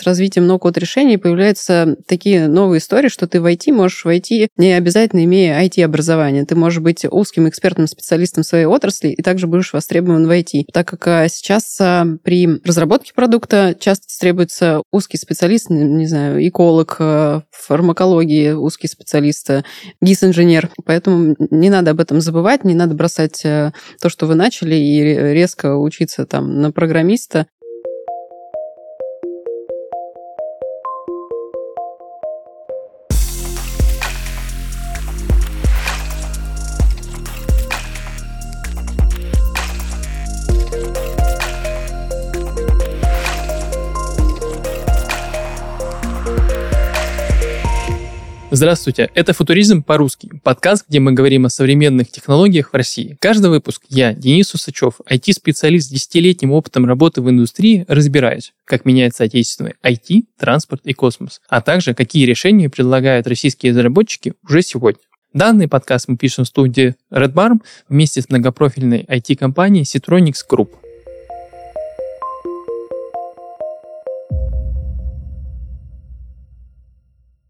с 0.00 0.02
развитием 0.04 0.46
ноу-код 0.46 0.78
решений 0.78 1.18
появляются 1.18 1.96
такие 2.06 2.48
новые 2.48 2.78
истории, 2.78 3.08
что 3.08 3.26
ты 3.26 3.40
в 3.40 3.46
IT 3.46 3.70
можешь 3.72 4.04
войти 4.06 4.48
не 4.56 4.72
обязательно 4.72 5.24
имея 5.24 5.62
IT-образование. 5.62 6.46
Ты 6.46 6.54
можешь 6.54 6.80
быть 6.80 7.04
узким 7.04 7.48
экспертным 7.48 7.86
специалистом 7.86 8.42
своей 8.42 8.64
отрасли 8.64 9.08
и 9.08 9.22
также 9.22 9.46
будешь 9.46 9.74
востребован 9.74 10.26
в 10.26 10.30
IT. 10.30 10.64
Так 10.72 10.88
как 10.88 11.06
а, 11.06 11.28
сейчас 11.28 11.78
а, 11.80 12.06
при 12.24 12.48
разработке 12.64 13.12
продукта 13.14 13.76
часто 13.78 14.06
требуется 14.18 14.82
узкий 14.90 15.18
специалист, 15.18 15.68
не 15.68 16.06
знаю, 16.06 16.46
эколог, 16.48 16.96
а, 16.98 17.42
фармакологии, 17.50 18.52
узкий 18.52 18.88
специалист, 18.88 19.50
гис-инженер. 20.00 20.70
Поэтому 20.86 21.36
не 21.50 21.68
надо 21.68 21.90
об 21.90 22.00
этом 22.00 22.22
забывать, 22.22 22.64
не 22.64 22.74
надо 22.74 22.94
бросать 22.94 23.42
то, 23.42 23.72
что 24.06 24.26
вы 24.26 24.34
начали, 24.34 24.76
и 24.76 25.02
резко 25.02 25.76
учиться 25.76 26.24
там 26.24 26.60
на 26.60 26.72
программиста. 26.72 27.46
Здравствуйте, 48.52 49.08
это 49.14 49.32
«Футуризм 49.32 49.84
по-русски», 49.84 50.28
подкаст, 50.42 50.84
где 50.88 50.98
мы 50.98 51.12
говорим 51.12 51.46
о 51.46 51.50
современных 51.50 52.10
технологиях 52.10 52.72
в 52.72 52.74
России. 52.74 53.16
Каждый 53.20 53.48
выпуск 53.48 53.82
я, 53.88 54.12
Денис 54.12 54.52
Усачев, 54.52 54.94
IT-специалист 55.08 55.86
с 55.86 55.90
десятилетним 55.90 56.50
опытом 56.50 56.84
работы 56.84 57.22
в 57.22 57.30
индустрии, 57.30 57.84
разбираюсь, 57.86 58.52
как 58.64 58.84
меняется 58.84 59.22
отечественный 59.22 59.74
IT, 59.84 60.22
транспорт 60.36 60.80
и 60.84 60.94
космос, 60.94 61.40
а 61.48 61.60
также 61.60 61.94
какие 61.94 62.26
решения 62.26 62.68
предлагают 62.68 63.28
российские 63.28 63.70
разработчики 63.70 64.34
уже 64.44 64.62
сегодня. 64.62 65.00
Данный 65.32 65.68
подкаст 65.68 66.08
мы 66.08 66.16
пишем 66.16 66.42
в 66.42 66.48
студии 66.48 66.96
Red 67.12 67.32
Barn 67.32 67.60
вместе 67.88 68.20
с 68.20 68.28
многопрофильной 68.30 69.04
IT-компанией 69.08 69.84
Citronics 69.84 70.40
Group. 70.50 70.70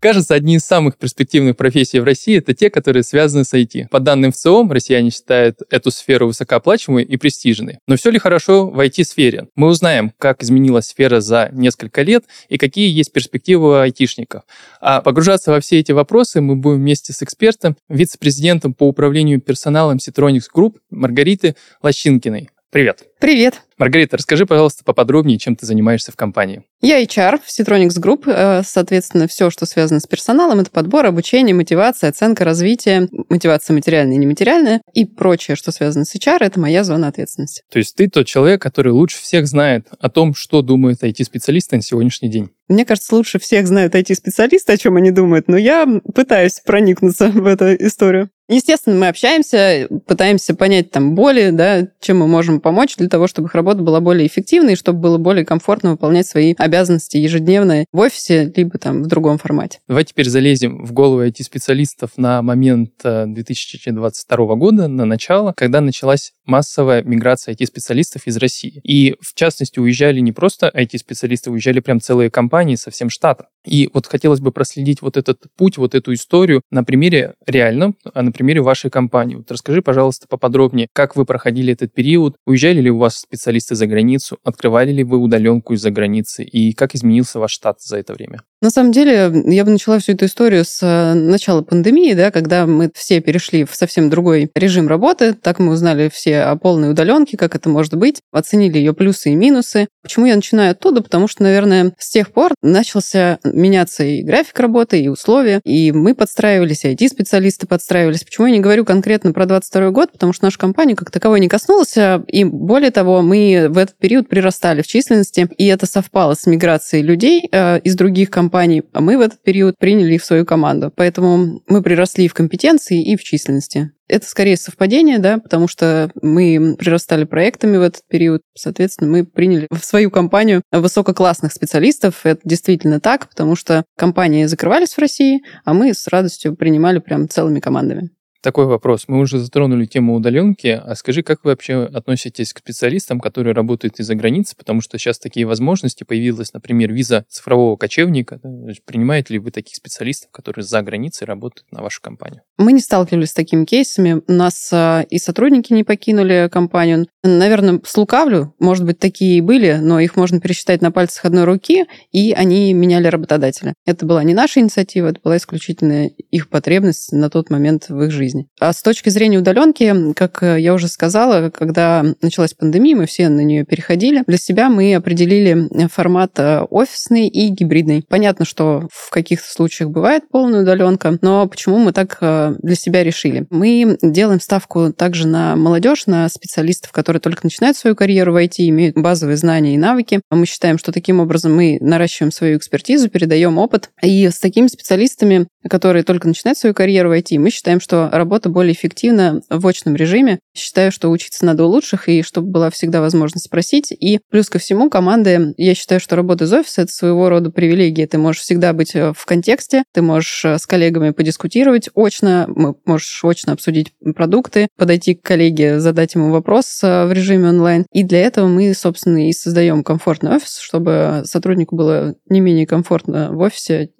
Кажется, 0.00 0.34
одни 0.34 0.54
из 0.54 0.62
самых 0.62 0.96
перспективных 0.96 1.58
профессий 1.58 2.00
в 2.00 2.04
России– 2.04 2.36
это 2.38 2.54
те, 2.54 2.70
которые 2.70 3.02
связаны 3.02 3.44
с 3.44 3.52
IT. 3.52 3.88
По 3.90 4.00
данным 4.00 4.32
ВЦИОМ, 4.32 4.72
россияне 4.72 5.10
считают 5.10 5.58
эту 5.68 5.90
сферу 5.90 6.28
высокооплачиваемой 6.28 7.04
и 7.04 7.18
престижной. 7.18 7.80
Но 7.86 7.96
все 7.96 8.08
ли 8.08 8.18
хорошо 8.18 8.70
в 8.70 8.80
IT-сфере? 8.80 9.48
Мы 9.56 9.68
узнаем, 9.68 10.12
как 10.16 10.42
изменилась 10.42 10.86
сфера 10.86 11.20
за 11.20 11.50
несколько 11.52 12.00
лет 12.00 12.24
и 12.48 12.56
какие 12.56 12.90
есть 12.90 13.12
перспективы 13.12 13.68
у 13.68 13.72
айтишников. 13.74 14.44
А 14.80 15.02
погружаться 15.02 15.50
во 15.50 15.60
все 15.60 15.78
эти 15.78 15.92
вопросы 15.92 16.40
мы 16.40 16.56
будем 16.56 16.78
вместе 16.78 17.12
с 17.12 17.22
экспертом, 17.22 17.76
вице-президентом 17.90 18.72
по 18.72 18.88
управлению 18.88 19.42
персоналом 19.42 19.98
Citronics 19.98 20.46
Group 20.54 20.76
Маргариты 20.90 21.56
Лощинкиной. 21.82 22.48
Привет. 22.70 23.02
Привет. 23.18 23.62
Маргарита, 23.78 24.16
расскажи, 24.16 24.46
пожалуйста, 24.46 24.84
поподробнее, 24.84 25.38
чем 25.38 25.56
ты 25.56 25.66
занимаешься 25.66 26.12
в 26.12 26.16
компании. 26.16 26.62
Я 26.80 27.02
HR 27.02 27.40
в 27.44 27.48
Citronics 27.48 28.00
Group. 28.00 28.30
Э, 28.30 28.62
соответственно, 28.64 29.26
все, 29.26 29.50
что 29.50 29.66
связано 29.66 29.98
с 29.98 30.06
персоналом, 30.06 30.60
это 30.60 30.70
подбор, 30.70 31.06
обучение, 31.06 31.52
мотивация, 31.52 32.10
оценка, 32.10 32.44
развитие, 32.44 33.08
мотивация 33.28 33.74
материальная 33.74 34.14
и 34.14 34.18
нематериальная 34.18 34.82
и 34.94 35.04
прочее, 35.04 35.56
что 35.56 35.72
связано 35.72 36.04
с 36.04 36.14
HR, 36.14 36.38
это 36.40 36.60
моя 36.60 36.84
зона 36.84 37.08
ответственности. 37.08 37.62
То 37.72 37.80
есть 37.80 37.96
ты 37.96 38.08
тот 38.08 38.26
человек, 38.26 38.62
который 38.62 38.92
лучше 38.92 39.20
всех 39.20 39.48
знает 39.48 39.88
о 39.98 40.08
том, 40.08 40.34
что 40.34 40.62
думают 40.62 41.02
IT-специалисты 41.02 41.74
на 41.74 41.82
сегодняшний 41.82 42.28
день. 42.28 42.50
Мне 42.68 42.84
кажется, 42.84 43.16
лучше 43.16 43.40
всех 43.40 43.66
знают 43.66 43.96
IT-специалисты, 43.96 44.72
о 44.72 44.76
чем 44.76 44.96
они 44.96 45.10
думают, 45.10 45.48
но 45.48 45.56
я 45.56 45.88
пытаюсь 46.14 46.60
проникнуться 46.64 47.30
в 47.30 47.44
эту 47.46 47.74
историю. 47.74 48.30
Естественно, 48.50 48.96
мы 48.96 49.08
общаемся, 49.08 49.86
пытаемся 50.06 50.54
понять 50.54 50.90
там 50.90 51.14
боли, 51.14 51.50
да, 51.50 51.88
чем 52.00 52.18
мы 52.18 52.26
можем 52.26 52.60
помочь 52.60 52.96
для 52.96 53.08
того, 53.08 53.28
чтобы 53.28 53.46
их 53.46 53.54
работа 53.54 53.82
была 53.82 54.00
более 54.00 54.26
эффективной 54.26 54.72
и 54.72 54.76
чтобы 54.76 54.98
было 54.98 55.18
более 55.18 55.44
комфортно 55.44 55.92
выполнять 55.92 56.26
свои 56.26 56.54
обязанности 56.58 57.16
ежедневные 57.16 57.86
в 57.92 58.00
офисе, 58.00 58.52
либо 58.56 58.76
там 58.78 59.04
в 59.04 59.06
другом 59.06 59.38
формате. 59.38 59.78
Давай 59.86 60.04
теперь 60.04 60.28
залезем 60.28 60.84
в 60.84 60.92
голову 60.92 61.22
IT-специалистов 61.22 62.10
на 62.16 62.42
момент 62.42 62.90
2022 63.02 64.36
э, 64.36 64.56
года, 64.56 64.88
на 64.88 65.04
начало, 65.04 65.52
когда 65.56 65.80
началась 65.80 66.32
массовая 66.50 67.02
миграция 67.02 67.54
IT-специалистов 67.54 68.26
из 68.26 68.36
России. 68.36 68.80
И, 68.82 69.14
в 69.20 69.34
частности, 69.34 69.78
уезжали 69.78 70.20
не 70.20 70.32
просто 70.32 70.70
IT-специалисты, 70.74 71.50
уезжали 71.50 71.80
прям 71.80 72.00
целые 72.00 72.30
компании 72.30 72.74
со 72.74 72.90
всем 72.90 73.08
штата. 73.08 73.46
И 73.64 73.88
вот 73.92 74.06
хотелось 74.06 74.40
бы 74.40 74.52
проследить 74.52 75.02
вот 75.02 75.16
этот 75.16 75.44
путь, 75.56 75.76
вот 75.78 75.94
эту 75.94 76.12
историю 76.12 76.62
на 76.70 76.82
примере 76.82 77.34
реально, 77.46 77.94
а 78.12 78.22
на 78.22 78.32
примере 78.32 78.62
вашей 78.62 78.90
компании. 78.90 79.36
Вот 79.36 79.50
расскажи, 79.50 79.80
пожалуйста, 79.80 80.26
поподробнее, 80.28 80.88
как 80.92 81.14
вы 81.14 81.24
проходили 81.24 81.72
этот 81.72 81.92
период, 81.92 82.36
уезжали 82.46 82.80
ли 82.80 82.90
у 82.90 82.98
вас 82.98 83.16
специалисты 83.16 83.74
за 83.74 83.86
границу, 83.86 84.38
открывали 84.44 84.92
ли 84.92 85.04
вы 85.04 85.18
удаленку 85.18 85.74
из-за 85.74 85.90
границы 85.90 86.42
и 86.42 86.72
как 86.72 86.94
изменился 86.94 87.38
ваш 87.38 87.52
штат 87.52 87.80
за 87.80 87.98
это 87.98 88.14
время? 88.14 88.42
На 88.62 88.68
самом 88.68 88.92
деле, 88.92 89.32
я 89.46 89.64
бы 89.64 89.70
начала 89.70 89.98
всю 89.98 90.12
эту 90.12 90.26
историю 90.26 90.66
с 90.66 90.82
э, 90.82 91.14
начала 91.14 91.62
пандемии, 91.62 92.12
да, 92.12 92.30
когда 92.30 92.66
мы 92.66 92.90
все 92.94 93.20
перешли 93.20 93.64
в 93.64 93.74
совсем 93.74 94.10
другой 94.10 94.50
режим 94.54 94.86
работы. 94.86 95.32
Так 95.32 95.58
мы 95.58 95.72
узнали 95.72 96.10
все 96.12 96.39
о 96.40 96.56
полной 96.56 96.90
удаленке, 96.90 97.36
как 97.36 97.54
это 97.54 97.68
может 97.68 97.94
быть, 97.94 98.20
оценили 98.32 98.78
ее 98.78 98.94
плюсы 98.94 99.30
и 99.30 99.34
минусы. 99.34 99.88
Почему 100.02 100.26
я 100.26 100.36
начинаю 100.36 100.72
оттуда? 100.72 101.02
Потому 101.02 101.28
что, 101.28 101.42
наверное, 101.42 101.92
с 101.98 102.10
тех 102.10 102.32
пор 102.32 102.54
начался 102.62 103.38
меняться 103.44 104.04
и 104.04 104.22
график 104.22 104.58
работы, 104.58 105.00
и 105.00 105.08
условия, 105.08 105.60
и 105.64 105.92
мы 105.92 106.14
подстраивались, 106.14 106.84
и 106.84 106.94
IT-специалисты 106.94 107.66
подстраивались. 107.66 108.24
Почему 108.24 108.46
я 108.46 108.52
не 108.52 108.60
говорю 108.60 108.84
конкретно 108.84 109.32
про 109.32 109.46
22 109.46 109.90
год? 109.90 110.12
Потому 110.12 110.32
что 110.32 110.44
наша 110.44 110.58
компания 110.58 110.96
как 110.96 111.10
таковой 111.10 111.40
не 111.40 111.48
коснулась, 111.48 111.96
и 112.26 112.44
более 112.44 112.90
того, 112.90 113.22
мы 113.22 113.66
в 113.68 113.78
этот 113.78 113.96
период 113.98 114.28
прирастали 114.28 114.82
в 114.82 114.86
численности, 114.86 115.48
и 115.56 115.66
это 115.66 115.86
совпало 115.86 116.34
с 116.34 116.46
миграцией 116.46 117.02
людей 117.02 117.48
э, 117.50 117.80
из 117.80 117.94
других 117.94 118.30
компаний, 118.30 118.82
а 118.92 119.00
мы 119.00 119.18
в 119.18 119.20
этот 119.20 119.42
период 119.42 119.76
приняли 119.78 120.14
их 120.14 120.22
в 120.22 120.24
свою 120.24 120.44
команду. 120.44 120.92
Поэтому 120.94 121.62
мы 121.66 121.82
приросли 121.82 122.28
в 122.28 122.34
компетенции 122.34 123.02
и 123.02 123.16
в 123.16 123.22
численности. 123.22 123.92
Это 124.10 124.26
скорее 124.26 124.56
совпадение, 124.56 125.20
да, 125.20 125.38
потому 125.38 125.68
что 125.68 126.10
мы 126.20 126.74
прирастали 126.76 127.22
проектами 127.22 127.76
в 127.76 127.82
этот 127.82 128.02
период. 128.08 128.42
Соответственно, 128.58 129.08
мы 129.08 129.24
приняли 129.24 129.68
в 129.70 129.84
свою 129.84 130.10
компанию 130.10 130.62
высококлассных 130.72 131.52
специалистов. 131.52 132.26
Это 132.26 132.40
действительно 132.42 132.98
так, 132.98 133.28
потому 133.28 133.54
что 133.54 133.84
компании 133.96 134.46
закрывались 134.46 134.94
в 134.94 134.98
России, 134.98 135.44
а 135.64 135.74
мы 135.74 135.94
с 135.94 136.08
радостью 136.08 136.56
принимали 136.56 136.98
прям 136.98 137.28
целыми 137.28 137.60
командами. 137.60 138.10
Такой 138.42 138.64
вопрос. 138.64 139.04
Мы 139.06 139.18
уже 139.18 139.38
затронули 139.38 139.84
тему 139.84 140.14
удаленки. 140.14 140.68
А 140.68 140.94
скажи, 140.94 141.22
как 141.22 141.44
вы 141.44 141.50
вообще 141.50 141.84
относитесь 141.84 142.54
к 142.54 142.60
специалистам, 142.60 143.20
которые 143.20 143.52
работают 143.52 144.00
из-за 144.00 144.14
границы? 144.14 144.56
Потому 144.56 144.80
что 144.80 144.96
сейчас 144.96 145.18
такие 145.18 145.44
возможности. 145.44 146.04
Появилась, 146.04 146.54
например, 146.54 146.90
виза 146.90 147.26
цифрового 147.28 147.76
кочевника. 147.76 148.40
Принимаете 148.86 149.34
ли 149.34 149.38
вы 149.38 149.50
таких 149.50 149.76
специалистов, 149.76 150.30
которые 150.30 150.64
за 150.64 150.80
границей 150.80 151.26
работают 151.26 151.66
на 151.70 151.82
вашу 151.82 152.00
компанию? 152.00 152.40
Мы 152.56 152.72
не 152.72 152.80
сталкивались 152.80 153.30
с 153.30 153.34
такими 153.34 153.66
кейсами. 153.66 154.22
Нас 154.26 154.70
а, 154.72 155.04
и 155.10 155.18
сотрудники 155.18 155.74
не 155.74 155.84
покинули 155.84 156.48
компанию. 156.50 157.08
Наверное, 157.22 157.80
слукавлю. 157.84 158.54
Может 158.58 158.86
быть, 158.86 158.98
такие 158.98 159.36
и 159.36 159.42
были, 159.42 159.74
но 159.74 160.00
их 160.00 160.16
можно 160.16 160.40
пересчитать 160.40 160.80
на 160.80 160.90
пальцах 160.90 161.26
одной 161.26 161.44
руки, 161.44 161.84
и 162.10 162.32
они 162.32 162.72
меняли 162.72 163.08
работодателя. 163.08 163.74
Это 163.84 164.06
была 164.06 164.24
не 164.24 164.32
наша 164.32 164.60
инициатива, 164.60 165.08
это 165.08 165.20
была 165.22 165.36
исключительно 165.36 166.06
их 166.06 166.48
потребность 166.48 167.12
на 167.12 167.28
тот 167.28 167.50
момент 167.50 167.90
в 167.90 168.02
их 168.02 168.10
жизни 168.10 168.29
жизни. 168.30 168.46
А 168.60 168.72
с 168.72 168.82
точки 168.82 169.08
зрения 169.08 169.38
удаленки, 169.38 170.12
как 170.14 170.42
э, 170.42 170.60
я 170.60 170.74
уже 170.74 170.88
сказала, 170.88 171.50
когда 171.50 172.04
началась 172.22 172.54
пандемия, 172.54 172.96
мы 172.96 173.06
все 173.06 173.28
на 173.28 173.40
нее 173.40 173.64
переходили. 173.64 174.22
Для 174.26 174.38
себя 174.38 174.68
мы 174.68 174.94
определили 174.94 175.68
формат 175.88 176.38
э, 176.38 176.62
офисный 176.70 177.28
и 177.28 177.48
гибридный. 177.48 178.04
Понятно, 178.08 178.44
что 178.44 178.88
в 178.92 179.10
каких-то 179.10 179.50
случаях 179.50 179.90
бывает 179.90 180.24
полная 180.30 180.62
удаленка, 180.62 181.18
но 181.20 181.46
почему 181.46 181.78
мы 181.78 181.92
так 181.92 182.18
э, 182.20 182.54
для 182.62 182.74
себя 182.74 183.02
решили? 183.02 183.46
Мы 183.50 183.98
делаем 184.02 184.40
ставку 184.40 184.92
также 184.92 185.26
на 185.26 185.56
молодежь, 185.56 186.06
на 186.06 186.28
специалистов, 186.28 186.92
которые 186.92 187.20
только 187.20 187.40
начинают 187.44 187.76
свою 187.76 187.96
карьеру 187.96 188.32
в 188.32 188.36
IT, 188.36 188.54
имеют 188.58 188.96
базовые 188.96 189.36
знания 189.36 189.74
и 189.74 189.78
навыки. 189.78 190.20
Мы 190.30 190.46
считаем, 190.46 190.78
что 190.78 190.92
таким 190.92 191.20
образом 191.20 191.54
мы 191.54 191.78
наращиваем 191.80 192.32
свою 192.32 192.56
экспертизу, 192.56 193.08
передаем 193.08 193.58
опыт. 193.58 193.90
И 194.02 194.28
с 194.28 194.38
такими 194.38 194.68
специалистами, 194.68 195.46
которые 195.68 196.02
только 196.04 196.28
начинают 196.28 196.58
свою 196.58 196.74
карьеру 196.74 197.10
в 197.10 197.12
IT, 197.12 197.38
мы 197.38 197.50
считаем, 197.50 197.80
что 197.80 198.08
работа 198.20 198.50
более 198.50 198.74
эффективна 198.74 199.40
в 199.48 199.66
очном 199.66 199.96
режиме. 199.96 200.40
Считаю, 200.54 200.92
что 200.92 201.08
учиться 201.08 201.44
надо 201.46 201.64
у 201.64 201.68
лучших, 201.68 202.08
и 202.08 202.22
чтобы 202.22 202.48
была 202.50 202.70
всегда 202.70 203.00
возможность 203.00 203.46
спросить. 203.46 203.92
И 203.92 204.20
плюс 204.30 204.48
ко 204.48 204.58
всему, 204.58 204.90
команды, 204.90 205.54
я 205.56 205.74
считаю, 205.74 206.00
что 206.00 206.16
работа 206.16 206.44
из 206.44 206.52
офиса— 206.52 206.82
это 206.82 206.92
своего 206.92 207.28
рода 207.28 207.50
привилегия. 207.50 208.06
Ты 208.06 208.18
можешь 208.18 208.42
всегда 208.42 208.72
быть 208.72 208.94
э, 208.94 209.12
в 209.16 209.24
контексте, 209.24 209.84
ты 209.92 210.02
можешь 210.02 210.44
э, 210.44 210.58
с 210.58 210.66
коллегами 210.66 211.10
подискутировать 211.10 211.88
очно, 211.94 212.46
можешь 212.84 213.20
очно 213.24 213.54
обсудить 213.54 213.92
продукты, 214.14 214.68
подойти 214.76 215.14
к 215.14 215.22
коллеге, 215.22 215.80
задать 215.80 216.14
ему 216.14 216.30
вопрос 216.30 216.80
э, 216.82 217.06
в 217.06 217.12
режиме 217.12 217.48
онлайн. 217.48 217.86
И 217.92 218.04
для 218.04 218.20
этого 218.20 218.46
мы, 218.46 218.74
собственно, 218.74 219.28
и 219.28 219.32
создаем 219.32 219.82
комфортный 219.82 220.36
офис, 220.36 220.58
чтобы 220.58 221.22
сотруднику 221.24 221.74
было 221.76 222.14
не 222.28 222.40
менее 222.40 222.66
комфортно 222.66 223.32
в 223.32 223.38
офисе, 223.38 223.90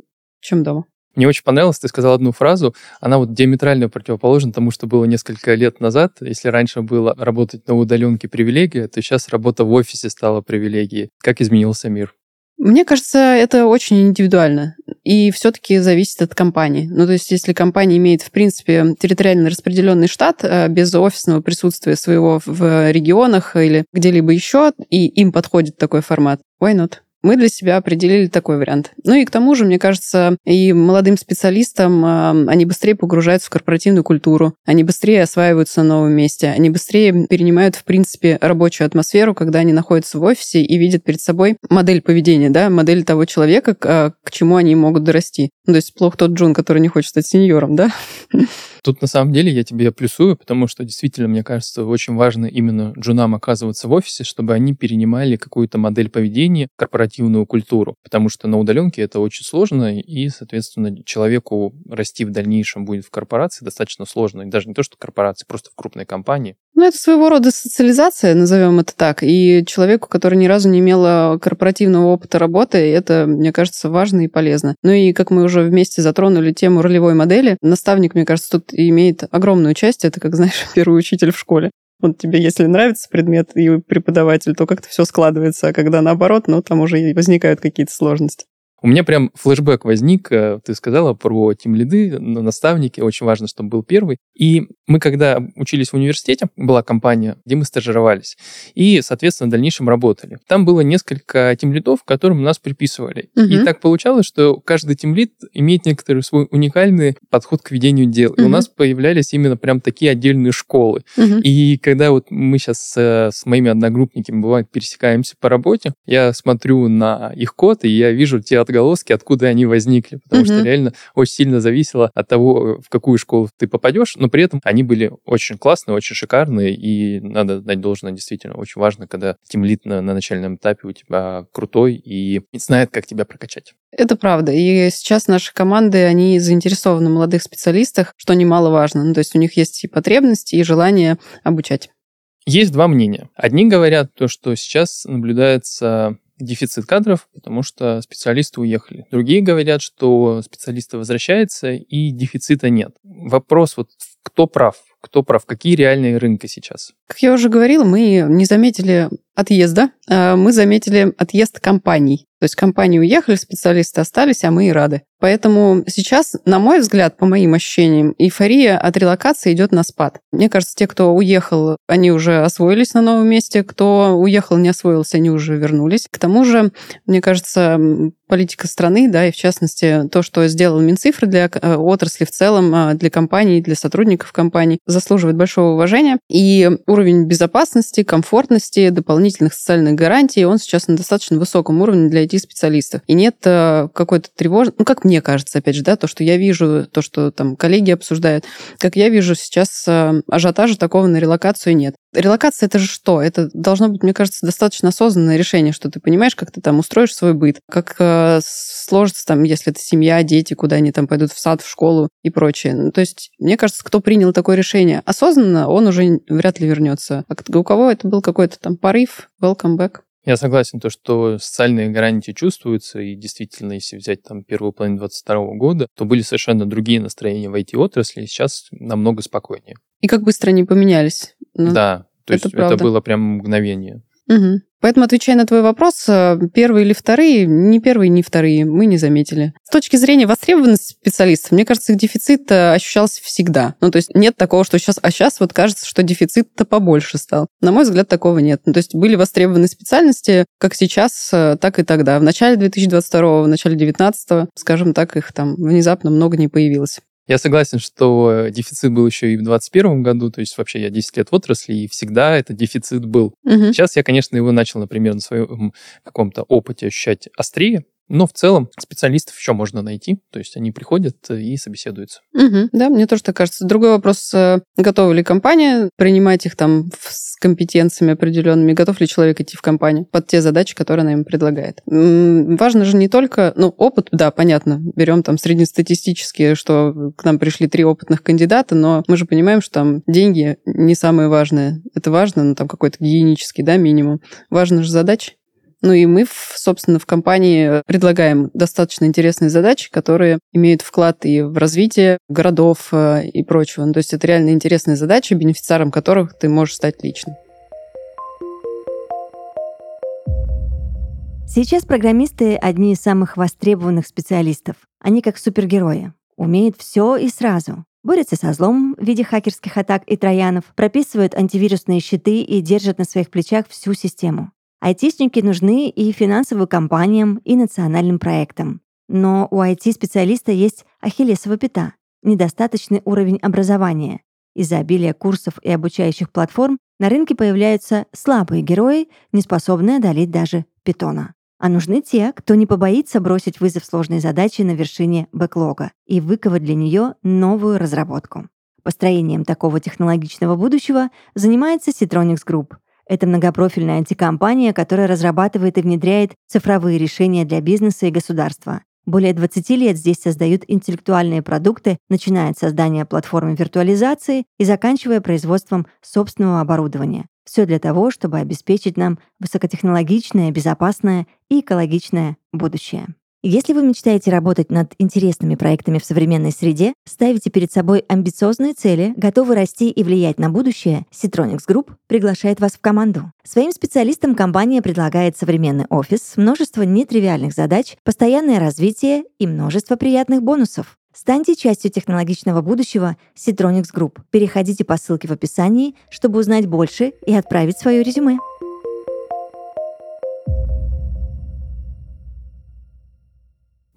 чем 0.41 0.63
дома. 0.63 0.85
Мне 1.21 1.29
очень 1.29 1.43
понравилось, 1.45 1.79
ты 1.79 1.87
сказал 1.87 2.15
одну 2.15 2.33
фразу, 2.33 2.75
она 2.99 3.19
вот 3.19 3.35
диаметрально 3.35 3.91
противоположна 3.91 4.55
тому, 4.55 4.71
что 4.71 4.87
было 4.87 5.05
несколько 5.05 5.53
лет 5.53 5.79
назад. 5.79 6.15
Если 6.23 6.49
раньше 6.49 6.81
было 6.81 7.15
работать 7.15 7.69
на 7.69 7.75
удаленке 7.75 8.27
привилегия, 8.27 8.89
то 8.89 9.03
сейчас 9.03 9.29
работа 9.29 9.65
в 9.65 9.73
офисе 9.73 10.09
стала 10.09 10.41
привилегией. 10.41 11.11
Как 11.19 11.43
изменился 11.43 11.91
мир? 11.91 12.15
Мне 12.57 12.87
кажется, 12.87 13.19
это 13.19 13.67
очень 13.67 14.01
индивидуально 14.09 14.77
и 15.05 15.31
все-таки 15.31 15.77
зависит 15.81 16.23
от 16.23 16.35
компании. 16.35 16.89
Ну, 16.91 17.05
то 17.05 17.13
есть, 17.13 17.31
если 17.31 17.53
компания 17.53 17.99
имеет, 17.99 18.23
в 18.23 18.31
принципе, 18.31 18.95
территориально 18.99 19.51
распределенный 19.51 20.09
штат 20.09 20.43
э, 20.43 20.69
без 20.69 20.95
офисного 20.95 21.43
присутствия 21.43 21.97
своего 21.97 22.41
в 22.47 22.91
регионах 22.93 23.57
или 23.57 23.85
где-либо 23.93 24.33
еще, 24.33 24.73
и 24.89 25.07
им 25.07 25.33
подходит 25.33 25.77
такой 25.77 26.01
формат, 26.01 26.41
why 26.63 26.75
not? 26.75 26.95
Мы 27.23 27.37
для 27.37 27.49
себя 27.49 27.77
определили 27.77 28.27
такой 28.29 28.57
вариант. 28.57 28.93
Ну 29.05 29.15
и 29.15 29.25
к 29.25 29.31
тому 29.31 29.55
же, 29.55 29.65
мне 29.65 29.79
кажется, 29.79 30.37
и 30.45 30.73
молодым 30.73 31.17
специалистам 31.19 32.05
э, 32.05 32.51
они 32.51 32.65
быстрее 32.65 32.95
погружаются 32.95 33.49
в 33.49 33.51
корпоративную 33.51 34.05
культуру, 34.05 34.55
они 34.65 34.85
быстрее 34.85 35.23
осваиваются 35.23 35.83
на 35.83 35.89
новом 35.89 36.13
месте, 36.13 36.49
они 36.49 36.71
быстрее 36.71 37.27
перенимают, 37.29 37.77
в 37.77 37.85
принципе, 37.85 38.39
рабочую 38.41 38.87
атмосферу, 38.87 39.35
когда 39.35 39.59
они 39.59 39.73
находятся 39.73 40.19
в 40.19 40.23
офисе 40.23 40.63
и 40.63 40.79
видят 40.79 41.05
перед 41.05 41.21
собой 41.21 41.57
модель 41.69 42.01
поведения, 42.01 42.51
да, 42.51 42.71
модель 42.71 43.05
того 43.05 43.25
человека, 43.27 43.75
к, 43.75 43.87
э, 43.87 44.13
к 44.25 44.31
чему 44.31 44.57
они 44.57 44.75
могут 44.75 45.05
дорасти. 45.05 45.51
Ну, 45.67 45.75
то 45.75 45.77
есть 45.77 45.95
плохо 45.95 46.17
тот 46.17 46.33
Джун, 46.33 46.55
который 46.55 46.81
не 46.81 46.89
хочет 46.89 47.11
стать 47.11 47.27
сеньором, 47.27 47.77
да? 47.77 47.93
Тут 48.83 49.03
на 49.03 49.09
самом 49.09 49.33
деле 49.33 49.53
я 49.53 49.63
тебе 49.63 49.93
плюсую, 49.93 50.37
потому 50.37 50.67
что 50.67 50.85
действительно, 50.85 51.29
мне 51.29 51.45
кажется, 51.45 51.85
очень 51.85 52.15
важно 52.15 52.47
именно 52.47 52.95
джунам 52.99 53.35
оказываться 53.35 53.89
в 53.89 53.93
офисе, 53.93 54.25
чтобы 54.25 54.55
они 54.55 54.75
перенимали 54.75 55.37
какую-то 55.37 55.77
модель 55.77 56.09
поведения, 56.09 56.69
корпоративную 57.11 57.47
культуру. 57.47 57.97
Потому 58.03 58.29
что 58.29 58.49
на 58.49 58.59
удаленке 58.59 59.03
это 59.03 59.21
очень 59.21 59.45
сложно, 59.45 59.99
и, 59.99 60.29
соответственно, 60.29 61.03
человеку 61.05 61.75
расти 61.89 62.25
в 62.25 62.31
дальнейшем 62.31 62.85
будет 62.85 63.05
в 63.05 63.11
корпорации 63.11 63.65
достаточно 63.65 64.05
сложно. 64.07 64.43
И 64.43 64.51
даже 64.51 64.69
не 64.69 64.75
то, 64.75 64.83
что 64.83 64.97
корпорации, 64.99 65.45
просто 65.47 65.71
в 65.71 65.75
крупной 65.75 66.07
компании. 66.07 66.57
Ну, 66.75 66.87
это 66.87 66.97
своего 66.97 67.29
рода 67.29 67.51
социализация, 67.51 68.35
назовем 68.35 68.79
это 68.81 68.95
так. 68.97 69.23
И 69.23 69.65
человеку, 69.67 70.09
который 70.09 70.39
ни 70.39 70.47
разу 70.47 70.69
не 70.69 70.79
имел 70.79 71.39
корпоративного 71.39 72.07
опыта 72.07 72.39
работы, 72.39 72.79
это, 72.79 73.27
мне 73.27 73.53
кажется, 73.53 73.91
важно 73.91 74.23
и 74.23 74.29
полезно. 74.29 74.77
Ну 74.83 74.93
и, 74.93 75.13
как 75.13 75.31
мы 75.31 75.43
уже 75.43 75.63
вместе 75.63 76.03
затронули 76.03 76.53
тему 76.53 76.83
ролевой 76.83 77.15
модели, 77.15 77.59
наставник, 77.61 78.15
мне 78.15 78.25
кажется, 78.25 78.53
тут 78.53 78.73
имеет 78.73 79.25
огромную 79.31 79.75
часть. 79.75 80.05
Это, 80.05 80.21
как 80.21 80.35
знаешь, 80.37 80.67
первый 80.75 80.99
учитель 80.99 81.33
в 81.33 81.39
школе. 81.39 81.71
Вот 82.01 82.19
тебе, 82.19 82.43
если 82.43 82.67
нравится 82.67 83.09
предмет 83.11 83.57
и 83.57 83.79
преподаватель, 83.79 84.55
то 84.55 84.67
как-то 84.67 84.89
все 84.89 85.05
складывается, 85.05 85.69
а 85.69 85.73
когда 85.73 86.01
наоборот, 86.01 86.49
ну, 86.49 86.63
там 86.63 86.81
уже 86.81 87.13
возникают 87.15 87.61
какие-то 87.61 87.93
сложности. 87.93 88.47
У 88.83 88.89
меня 88.89 89.05
прям 89.05 89.31
флешбэк 89.35 89.85
возник, 89.85 90.31
э, 90.33 90.61
ты 90.65 90.75
сказала 90.75 91.15
про 91.15 91.55
тим 91.55 91.75
лиды, 91.75 92.19
наставники, 92.19 93.01
очень 93.01 93.27
важно, 93.27 93.47
чтобы 93.47 93.69
был 93.69 93.83
первый. 93.83 94.19
И 94.37 94.69
мы, 94.87 94.99
когда 94.99 95.39
учились 95.57 95.91
в 95.91 95.95
университете, 95.95 96.49
была 96.57 96.83
компания, 96.83 97.37
где 97.45 97.57
мы 97.57 97.65
стажировались, 97.65 98.37
и, 98.75 99.01
соответственно, 99.03 99.49
в 99.49 99.51
дальнейшем 99.51 99.89
работали. 99.89 100.39
Там 100.47 100.65
было 100.65 100.81
несколько 100.81 101.55
тим 101.59 101.73
лидов, 101.73 102.05
которым 102.05 102.43
нас 102.43 102.59
приписывали. 102.59 103.31
Угу. 103.37 103.45
И 103.45 103.65
так 103.65 103.81
получалось, 103.81 104.27
что 104.27 104.57
каждый 104.57 104.97
тим 104.97 105.15
лид 105.15 105.33
имеет 105.53 105.85
некоторый 105.87 106.23
свой 106.23 106.49
уникальный 106.51 107.17
подход 107.29 107.63
к 107.63 107.71
ведению 107.71 108.07
дел. 108.07 108.33
Угу. 108.33 108.43
И 108.43 108.45
у 108.45 108.49
нас 108.49 108.69
появлялись 108.69 109.33
именно 109.33 109.57
прям 109.57 109.81
такие 109.81 110.11
отдельные 110.11 110.53
школы. 110.53 111.03
Угу. 111.17 111.41
И 111.43 111.77
когда 111.79 112.11
вот 112.11 112.31
мы 112.31 112.59
сейчас 112.59 112.79
с, 112.81 113.31
с 113.33 113.47
моими 113.47 113.71
одногруппниками, 113.71 114.41
бывает, 114.41 114.71
пересекаемся 114.71 115.35
по 115.39 115.49
работе, 115.49 115.93
я 116.07 116.33
смотрю 116.33 116.89
на 116.89 117.33
их 117.35 117.55
код, 117.55 117.85
и 117.85 117.89
я 117.89 118.11
вижу 118.13 118.41
те 118.41 118.59
отголоски, 118.71 119.13
откуда 119.13 119.47
они 119.47 119.67
возникли, 119.67 120.17
потому 120.17 120.43
mm-hmm. 120.43 120.47
что 120.47 120.63
реально 120.63 120.93
очень 121.15 121.35
сильно 121.35 121.61
зависело 121.61 122.11
от 122.15 122.29
того, 122.29 122.81
в 122.81 122.89
какую 122.89 123.19
школу 123.19 123.49
ты 123.57 123.69
попадешь, 123.69 124.17
но 124.17 124.29
при 124.29 124.45
этом 124.45 124.61
они 124.65 124.83
были 124.83 125.13
очень 125.25 125.59
классные, 125.59 125.97
очень 125.97 126.17
шикарные, 126.17 126.75
и 126.75 127.21
надо 127.21 127.61
дать 127.61 127.81
должное, 127.81 128.13
действительно, 128.13 128.55
очень 128.55 128.81
важно, 128.81 129.07
когда 129.07 129.37
тимлит 129.49 129.85
на, 129.85 130.01
на 130.01 130.15
начальном 130.15 130.57
этапе 130.57 130.89
у 130.89 130.93
тебя 130.93 131.45
крутой 131.53 131.95
и 131.95 132.43
знает, 132.55 132.91
как 132.91 133.07
тебя 133.07 133.25
прокачать. 133.25 133.75
Это 133.93 134.17
правда. 134.17 134.53
И 134.53 134.89
сейчас 134.91 135.27
наши 135.27 135.53
команды, 135.53 136.05
они 136.05 136.39
заинтересованы 136.39 137.11
в 137.11 137.15
молодых 137.15 137.43
специалистах, 137.43 138.15
что 138.17 138.35
немаловажно. 138.35 139.05
Ну, 139.05 139.15
то 139.15 139.19
есть 139.19 139.35
у 139.35 139.39
них 139.39 139.57
есть 139.57 139.83
и 139.85 139.89
потребности, 139.89 140.55
и 140.55 140.63
желание 140.63 141.19
обучать. 141.43 141.91
Есть 142.47 142.73
два 142.73 142.89
мнения. 142.89 143.29
Одни 143.35 143.67
говорят 143.67 144.15
то, 144.15 144.29
что 144.29 144.55
сейчас 144.55 145.05
наблюдается 145.05 146.19
дефицит 146.45 146.87
кадров, 146.87 147.29
потому 147.35 147.63
что 147.63 148.01
специалисты 148.03 148.61
уехали. 148.61 149.07
Другие 149.11 149.43
говорят, 149.43 149.83
что 149.83 150.43
специалисты 150.43 150.99
возвращаются 150.99 151.73
и 151.73 152.11
дефицита 152.11 152.71
нет. 152.71 152.93
Вопрос 153.03 153.77
вот 153.77 153.91
кто 154.23 154.47
прав? 154.47 154.77
Кто 155.01 155.23
прав? 155.23 155.47
Какие 155.47 155.77
реальные 155.77 156.19
рынки 156.19 156.47
сейчас? 156.47 156.93
Как 157.07 157.19
я 157.21 157.33
уже 157.33 157.49
говорила, 157.49 157.85
мы 157.85 158.27
не 158.29 158.45
заметили 158.45 159.09
отъезда, 159.41 159.91
а 160.09 160.37
мы 160.37 160.53
заметили 160.53 161.13
отъезд 161.19 161.61
компаний. 161.61 162.27
То 162.41 162.45
есть 162.45 162.55
компании 162.55 162.99
уехали, 162.99 163.37
специалисты 163.37 164.01
остались, 164.01 164.45
а 164.45 164.51
мы 164.51 164.69
и 164.69 164.73
рады. 164.73 165.03
Поэтому 165.19 165.85
сейчас, 165.87 166.37
на 166.47 166.59
мой 166.59 166.81
взгляд, 166.81 167.19
по 167.19 167.27
моим 167.27 167.53
ощущениям, 167.53 168.15
эйфория 168.19 168.79
от 168.79 168.97
релокации 168.97 169.53
идет 169.53 169.73
на 169.73 169.83
спад. 169.83 170.21
Мне 170.33 170.49
кажется, 170.49 170.75
те, 170.75 170.87
кто 170.87 171.15
уехал, 171.15 171.77
они 171.87 172.11
уже 172.11 172.43
освоились 172.43 172.95
на 172.95 173.03
новом 173.03 173.29
месте, 173.29 173.63
кто 173.63 174.17
уехал, 174.19 174.57
не 174.57 174.71
освоился, 174.71 175.19
они 175.19 175.31
уже 175.31 175.57
вернулись. 175.57 176.09
К 176.11 176.19
тому 176.19 176.47
же, 176.47 176.73
мне 177.05 177.21
кажется, 177.21 177.79
политика 178.27 178.67
страны, 178.67 179.11
да, 179.11 179.27
и 179.27 179.33
в 179.33 179.37
частности 179.37 180.09
то, 180.11 180.23
что 180.23 180.49
сделал 180.49 180.81
Минцифры 180.81 181.27
для 181.27 181.51
э, 181.53 181.75
отрасли 181.75 182.25
в 182.25 182.31
целом, 182.31 182.75
а, 182.75 182.95
для 182.95 183.11
компаний, 183.11 183.61
для 183.61 183.75
сотрудников 183.75 184.33
компаний, 184.33 184.79
заслуживает 184.87 185.37
большого 185.37 185.75
уважения. 185.75 186.19
И 186.31 186.71
уровень 186.87 187.27
безопасности, 187.27 188.05
комфортности, 188.05 188.89
дополнительных 189.31 189.55
социальных 189.55 189.95
гарантий, 189.95 190.45
он 190.45 190.59
сейчас 190.59 190.89
на 190.89 190.97
достаточно 190.97 191.39
высоком 191.39 191.81
уровне 191.81 192.09
для 192.09 192.25
IT-специалистов. 192.25 193.03
И 193.07 193.15
нет 193.15 193.37
э, 193.45 193.89
какой-то 193.95 194.29
тревожности, 194.35 194.79
ну, 194.79 194.85
как 194.85 195.05
мне 195.05 195.23
кажется, 195.23 195.59
опять 195.59 195.77
же, 195.77 195.83
да, 195.83 195.97
то, 195.97 196.07
что 196.07 196.25
я 196.25 196.37
вижу, 196.37 196.87
то, 196.91 197.03
что 197.03 197.31
там 197.31 197.57
коллеги 197.57 197.91
обсуждают, 197.91 198.45
как 198.79 198.97
я 198.97 199.09
вижу, 199.09 199.35
сейчас 199.35 199.85
э, 199.87 200.23
ажиотажа 200.29 200.79
такого 200.79 201.07
на 201.07 201.19
релокацию 201.19 201.77
нет. 201.77 201.95
Релокация 202.13 202.67
это 202.67 202.79
же 202.79 202.87
что? 202.87 203.23
Это 203.23 203.49
должно 203.55 203.89
быть, 203.89 204.03
мне 204.03 204.13
кажется, 204.13 204.45
достаточно 204.45 204.89
осознанное 204.89 205.37
решение, 205.37 205.73
что 205.73 205.91
ты 205.91 206.01
понимаешь, 206.01 206.35
как 206.35 206.51
ты 206.51 206.61
там 206.61 206.79
устроишь 206.79 207.15
свой 207.15 207.35
быт, 207.35 207.61
как 207.71 207.95
э, 207.99 208.41
сложится 208.43 209.25
там, 209.27 209.45
если 209.45 209.73
это 209.73 209.81
семья, 209.81 210.23
дети, 210.23 210.55
куда 210.55 210.77
они 210.77 210.91
там 210.91 211.07
пойдут 211.07 211.33
в 211.33 211.39
сад, 211.39 211.63
в 211.63 211.71
школу 211.71 212.09
и 212.23 212.31
прочее. 212.31 212.75
Ну, 212.75 212.91
то 212.91 213.01
есть, 213.01 213.31
мне 213.39 213.57
кажется, 213.57 213.85
кто 213.85 214.01
принял 214.01 214.33
такое 214.33 214.57
решение 214.57 215.03
осознанно, 215.05 215.69
он 215.69 215.87
уже 215.87 216.21
вряд 216.29 216.59
ли 216.59 216.67
вернется. 216.67 217.25
А 217.29 217.59
у 217.59 217.65
кого 217.65 217.91
это 217.91 218.09
был 218.09 218.23
какой-то 218.23 218.59
там 218.59 218.77
порыв, 218.77 219.31
welcome 219.41 219.77
back. 219.77 220.01
Я 220.27 220.37
согласен, 220.37 220.81
то, 220.81 220.91
что 220.91 221.39
социальные 221.39 221.89
гарантии 221.89 222.33
чувствуются, 222.33 223.01
и 223.01 223.15
действительно, 223.15 223.73
если 223.73 223.97
взять 223.97 224.23
там 224.23 224.45
первую 224.45 224.73
половину 224.73 224.99
2022 224.99 225.57
года, 225.57 225.87
то 225.97 226.05
были 226.05 226.21
совершенно 226.21 226.67
другие 226.67 227.01
настроения 227.01 227.49
в 227.49 227.55
IT-отрасли, 227.55 228.27
сейчас 228.27 228.69
намного 228.71 229.23
спокойнее. 229.23 229.77
И 230.03 230.07
как 230.07 230.23
быстро 230.23 230.51
они 230.51 230.65
поменялись. 230.65 231.35
Ну, 231.69 231.73
да, 231.73 232.07
то 232.25 232.35
это 232.35 232.47
есть 232.47 232.57
правда. 232.57 232.75
это 232.75 232.85
было 232.85 233.01
прям 233.01 233.21
мгновение. 233.37 234.03
Угу. 234.29 234.61
Поэтому, 234.81 235.05
отвечая 235.05 235.37
на 235.37 235.45
твой 235.45 235.61
вопрос, 235.61 236.07
э, 236.09 236.39
первые 236.55 236.87
или 236.87 236.95
вторые, 236.95 237.47
ни 237.47 237.81
первые, 237.81 238.09
ни 238.09 238.23
вторые, 238.23 238.65
мы 238.65 238.87
не 238.87 238.97
заметили. 238.97 239.53
С 239.63 239.71
точки 239.71 239.97
зрения 239.97 240.27
востребованности 240.27 240.93
специалистов, 240.93 241.53
мне 241.53 241.67
кажется, 241.67 241.93
их 241.93 241.99
дефицит 241.99 242.51
э, 242.51 242.73
ощущался 242.73 243.21
всегда. 243.23 243.75
Ну, 243.81 243.91
то 243.91 243.97
есть 243.97 244.15
нет 244.15 244.37
такого, 244.37 244.65
что 244.65 244.79
сейчас, 244.79 244.99
а 245.03 245.11
сейчас 245.11 245.39
вот 245.41 245.53
кажется, 245.53 245.85
что 245.85 246.03
дефицит-то 246.03 246.65
побольше 246.65 247.19
стал. 247.19 247.49
На 247.61 247.73
мой 247.73 247.85
взгляд, 247.85 248.09
такого 248.09 248.39
нет. 248.39 248.63
Ну, 248.65 248.73
то 248.73 248.79
есть 248.79 248.95
были 248.95 249.17
востребованы 249.17 249.67
специальности 249.67 250.47
как 250.59 250.75
сейчас, 250.75 251.29
э, 251.33 251.57
так 251.61 251.79
и 251.79 251.83
тогда. 251.83 252.19
В 252.19 252.23
начале 252.23 252.57
2022, 252.57 253.43
в 253.43 253.49
начале 253.49 253.77
2019, 253.77 254.49
скажем 254.55 254.95
так, 254.95 255.15
их 255.17 255.33
там 255.35 255.57
внезапно 255.57 256.11
много 256.11 256.39
не 256.39 256.49
появилось. 256.49 257.01
Я 257.31 257.39
согласен, 257.39 257.79
что 257.79 258.49
дефицит 258.51 258.93
был 258.93 259.07
еще 259.07 259.33
и 259.33 259.37
в 259.37 259.45
2021 259.45 260.03
году, 260.03 260.33
то 260.33 260.41
есть 260.41 260.59
вообще 260.59 260.81
я 260.81 260.91
10 260.91 261.17
лет 261.17 261.31
в 261.31 261.33
отрасли, 261.33 261.75
и 261.75 261.89
всегда 261.89 262.37
этот 262.37 262.57
дефицит 262.57 263.05
был. 263.05 263.35
Угу. 263.45 263.73
Сейчас 263.73 263.95
я, 263.95 264.03
конечно, 264.03 264.35
его 264.35 264.51
начал, 264.51 264.81
например, 264.81 265.15
на 265.15 265.21
своем 265.21 265.73
каком-то 266.03 266.43
опыте 266.43 266.89
ощущать 266.89 267.29
острее, 267.37 267.85
Но 268.11 268.27
в 268.27 268.33
целом 268.33 268.69
специалистов 268.79 269.39
еще 269.39 269.53
можно 269.53 269.83
найти, 269.83 270.19
то 270.33 270.41
есть 270.41 270.57
они 270.57 270.73
приходят 270.73 271.17
и 271.31 271.57
собеседуются. 271.57 272.21
Угу, 272.35 272.71
да, 272.73 272.91
мне 272.91 273.07
тоже 273.07 273.23
так 273.23 273.37
кажется. 273.37 273.65
Другой 273.65 273.91
вопрос, 273.91 274.35
э, 274.35 274.61
готова 274.77 275.13
ли 275.13 275.23
компания 275.23 275.91
принимать 275.97 276.45
их 276.45 276.57
там 276.57 276.91
с 277.01 277.37
компетенциями 277.37 278.13
определенными, 278.13 278.73
готов 278.73 279.01
ли 279.01 279.07
человек 279.07 279.41
идти 279.41 279.57
в 279.57 279.63
компанию 279.63 280.07
под 280.07 280.27
те 280.27 280.43
задачи, 280.43 280.75
которые 280.75 281.03
она 281.03 281.13
им 281.13 281.25
предлагает. 281.25 281.81
Важно 281.87 282.85
же 282.85 282.97
не 282.97 283.09
только, 283.09 283.53
ну, 283.57 283.69
опыт, 283.69 284.09
да, 284.11 284.33
понятно, 284.33 284.81
берем 284.97 285.23
там 285.23 285.39
среднестатистические, 285.39 286.57
что 286.57 287.13
к 287.17 287.25
нам 287.25 287.39
пришли 287.39 287.69
три 287.69 287.85
опытных 287.85 288.25
кандидата, 288.25 288.75
но 288.75 289.05
мы 289.07 289.17
же 289.17 289.25
понимаем, 289.25 289.63
что 289.63 289.75
там 289.75 290.03
деньги 290.09 290.59
не 290.67 290.97
самое 290.97 291.29
важное. 291.29 291.81
Это 291.95 292.11
важно, 292.11 292.43
ну, 292.43 292.55
там 292.57 292.67
какой-то 292.67 292.99
гигиенический, 292.99 293.63
да, 293.63 293.77
минимум. 293.77 294.21
Важно 294.51 294.83
же 294.83 294.91
задачи. 294.91 295.35
Ну 295.83 295.93
и 295.95 296.05
мы, 296.05 296.27
собственно, 296.55 296.99
в 296.99 297.07
компании 297.07 297.83
предлагаем 297.87 298.51
достаточно 298.53 299.07
интересные 299.07 299.49
задачи, 299.49 299.91
которые 299.91 300.39
имеют 300.53 300.83
вклад 300.83 301.25
и 301.25 301.41
в 301.41 301.57
развитие 301.57 302.19
городов 302.29 302.89
э, 302.93 303.27
и 303.27 303.43
прочего. 303.43 303.87
Ну, 303.87 303.95
то 303.95 303.99
есть 303.99 304.13
это 304.13 304.27
реально 304.27 304.51
интересные 304.51 304.97
задачи, 304.97 305.33
бенефициаром 305.33 305.91
которых 305.91 306.39
ты 306.39 306.51
можешь 306.51 306.75
стать 306.75 307.03
лично. 307.03 307.35
Сейчас 311.47 311.85
программисты– 311.85 312.57
одни 312.63 312.93
из 312.93 313.01
самых 313.01 313.37
востребованных 313.37 314.07
специалистов. 314.07 314.77
Они 315.01 315.23
как 315.23 315.39
супергерои. 315.39 316.13
Умеют 316.37 316.77
все 316.79 317.17
и 317.17 317.29
сразу. 317.29 317.85
Борются 318.03 318.37
со 318.37 318.53
злом 318.53 318.95
в 318.99 319.05
виде 319.05 319.25
хакерских 319.25 319.77
атак 319.77 320.05
и 320.07 320.17
троянов, 320.17 320.65
прописывают 320.77 321.35
антивирусные 321.35 322.01
щиты 322.01 322.43
и 322.43 322.61
держат 322.61 322.99
на 322.99 323.05
своих 323.05 323.31
плечах 323.31 323.67
всю 323.69 323.95
систему. 323.95 324.53
Айтишники 324.81 325.41
нужны 325.41 325.91
и 325.91 326.11
финансовым 326.11 326.67
компаниям, 326.67 327.37
и 327.45 327.55
национальным 327.55 328.19
проектам. 328.19 328.81
Но 329.09 329.47
у 329.51 329.61
IT-специалиста 329.61 330.53
есть 330.53 330.87
ахиллесова 331.03 331.59
пята— 331.59 331.93
недостаточный 332.23 333.03
уровень 333.05 333.37
образования. 333.43 334.23
Из-за 334.55 334.79
обилия 334.79 335.13
курсов 335.13 335.55
и 335.63 335.71
обучающих 335.71 336.31
платформ 336.31 336.79
на 336.99 337.11
рынке 337.11 337.35
появляются 337.35 338.07
слабые 338.13 338.63
герои, 338.63 339.09
не 339.33 339.43
способные 339.43 339.99
одолеть 339.99 340.31
даже 340.31 340.65
питона. 340.83 341.35
А 341.59 341.69
нужны 341.69 342.01
те, 342.01 342.33
кто 342.35 342.55
не 342.55 342.65
побоится 342.65 343.21
бросить 343.21 343.61
вызов 343.61 343.85
сложной 343.85 344.21
задачи 344.21 344.63
на 344.63 344.71
вершине 344.71 345.29
бэклога 345.33 345.93
и 346.07 346.23
выковать 346.23 346.65
для 346.65 346.75
нее 346.75 347.17
новую 347.23 347.79
разработку. 347.79 348.49
Построением 348.83 349.45
такого 349.45 349.79
технологичного 349.79 350.57
будущего 350.57 351.11
занимается 351.35 351.91
Citronics 351.91 352.47
Group— 352.47 352.77
это 353.11 353.27
многопрофильная 353.27 354.03
IT-компания, 354.03 354.73
которая 354.73 355.09
разрабатывает 355.09 355.77
и 355.77 355.83
внедряет 355.83 356.35
цифровые 356.47 356.97
решения 356.97 357.45
для 357.45 357.61
бизнеса 357.61 358.07
и 358.07 358.13
государства. 358.13 358.83
Более 359.05 359.35
20 359.35 359.69
лет 359.71 359.97
здесь 359.97 360.19
создают 360.23 360.63
интеллектуальные 360.69 361.43
продукты, 361.43 361.99
начиная 362.09 362.51
от 362.51 362.59
создания 362.59 363.05
платформы 363.05 363.57
виртуализации 363.57 364.45
и 364.59 364.65
заканчивая 364.65 365.21
производством 365.21 365.89
собственного 366.01 366.61
оборудования. 366.61 367.27
Все 367.45 367.67
для 367.67 367.81
того, 367.81 368.13
чтобы 368.13 368.39
обеспечить 368.39 368.97
нам 368.97 369.19
высокотехнологичное, 369.41 370.53
безопасное 370.53 371.27
и 371.49 371.61
экологичное 371.61 372.37
будущее. 372.53 373.09
Если 373.43 373.73
вы 373.73 373.83
мечтаете 373.83 374.31
работать 374.31 374.71
над 374.71 374.93
интересными 374.99 375.55
проектами 375.55 375.99
в 375.99 376.05
современной 376.05 376.53
среде, 376.53 376.93
ставите 377.09 377.49
перед 377.49 377.73
собой 377.73 378.05
амбициозные 378.07 378.75
цели, 378.75 379.15
готовы 379.17 379.55
расти 379.55 379.89
и 379.89 380.05
влиять 380.05 380.39
на 380.39 380.51
будущее, 380.51 381.07
Citronics 381.11 381.63
Group 381.67 381.93
приглашает 382.07 382.61
вас 382.61 382.73
в 382.73 382.81
команду. 382.81 383.33
Своим 383.43 383.73
специалистам 383.73 384.35
компания 384.35 384.83
предлагает 384.83 385.39
современный 385.39 385.87
офис, 385.89 386.35
множество 386.37 386.83
нетривиальных 386.83 387.55
задач, 387.55 387.97
постоянное 388.05 388.61
развитие 388.61 389.25
и 389.39 389.47
множество 389.47 389.97
приятных 389.97 390.43
бонусов. 390.43 390.99
Станьте 391.15 391.57
частью 391.57 391.91
технологичного 391.91 392.61
будущего 392.61 393.17
Citronics 393.35 393.89
Group. 393.95 394.19
Переходите 394.31 394.85
по 394.85 394.99
ссылке 394.99 395.29
в 395.29 395.33
описании, 395.33 395.95
чтобы 396.11 396.41
узнать 396.41 396.67
больше 396.67 397.15
и 397.25 397.33
отправить 397.33 397.79
свое 397.79 398.03
резюме. 398.03 398.37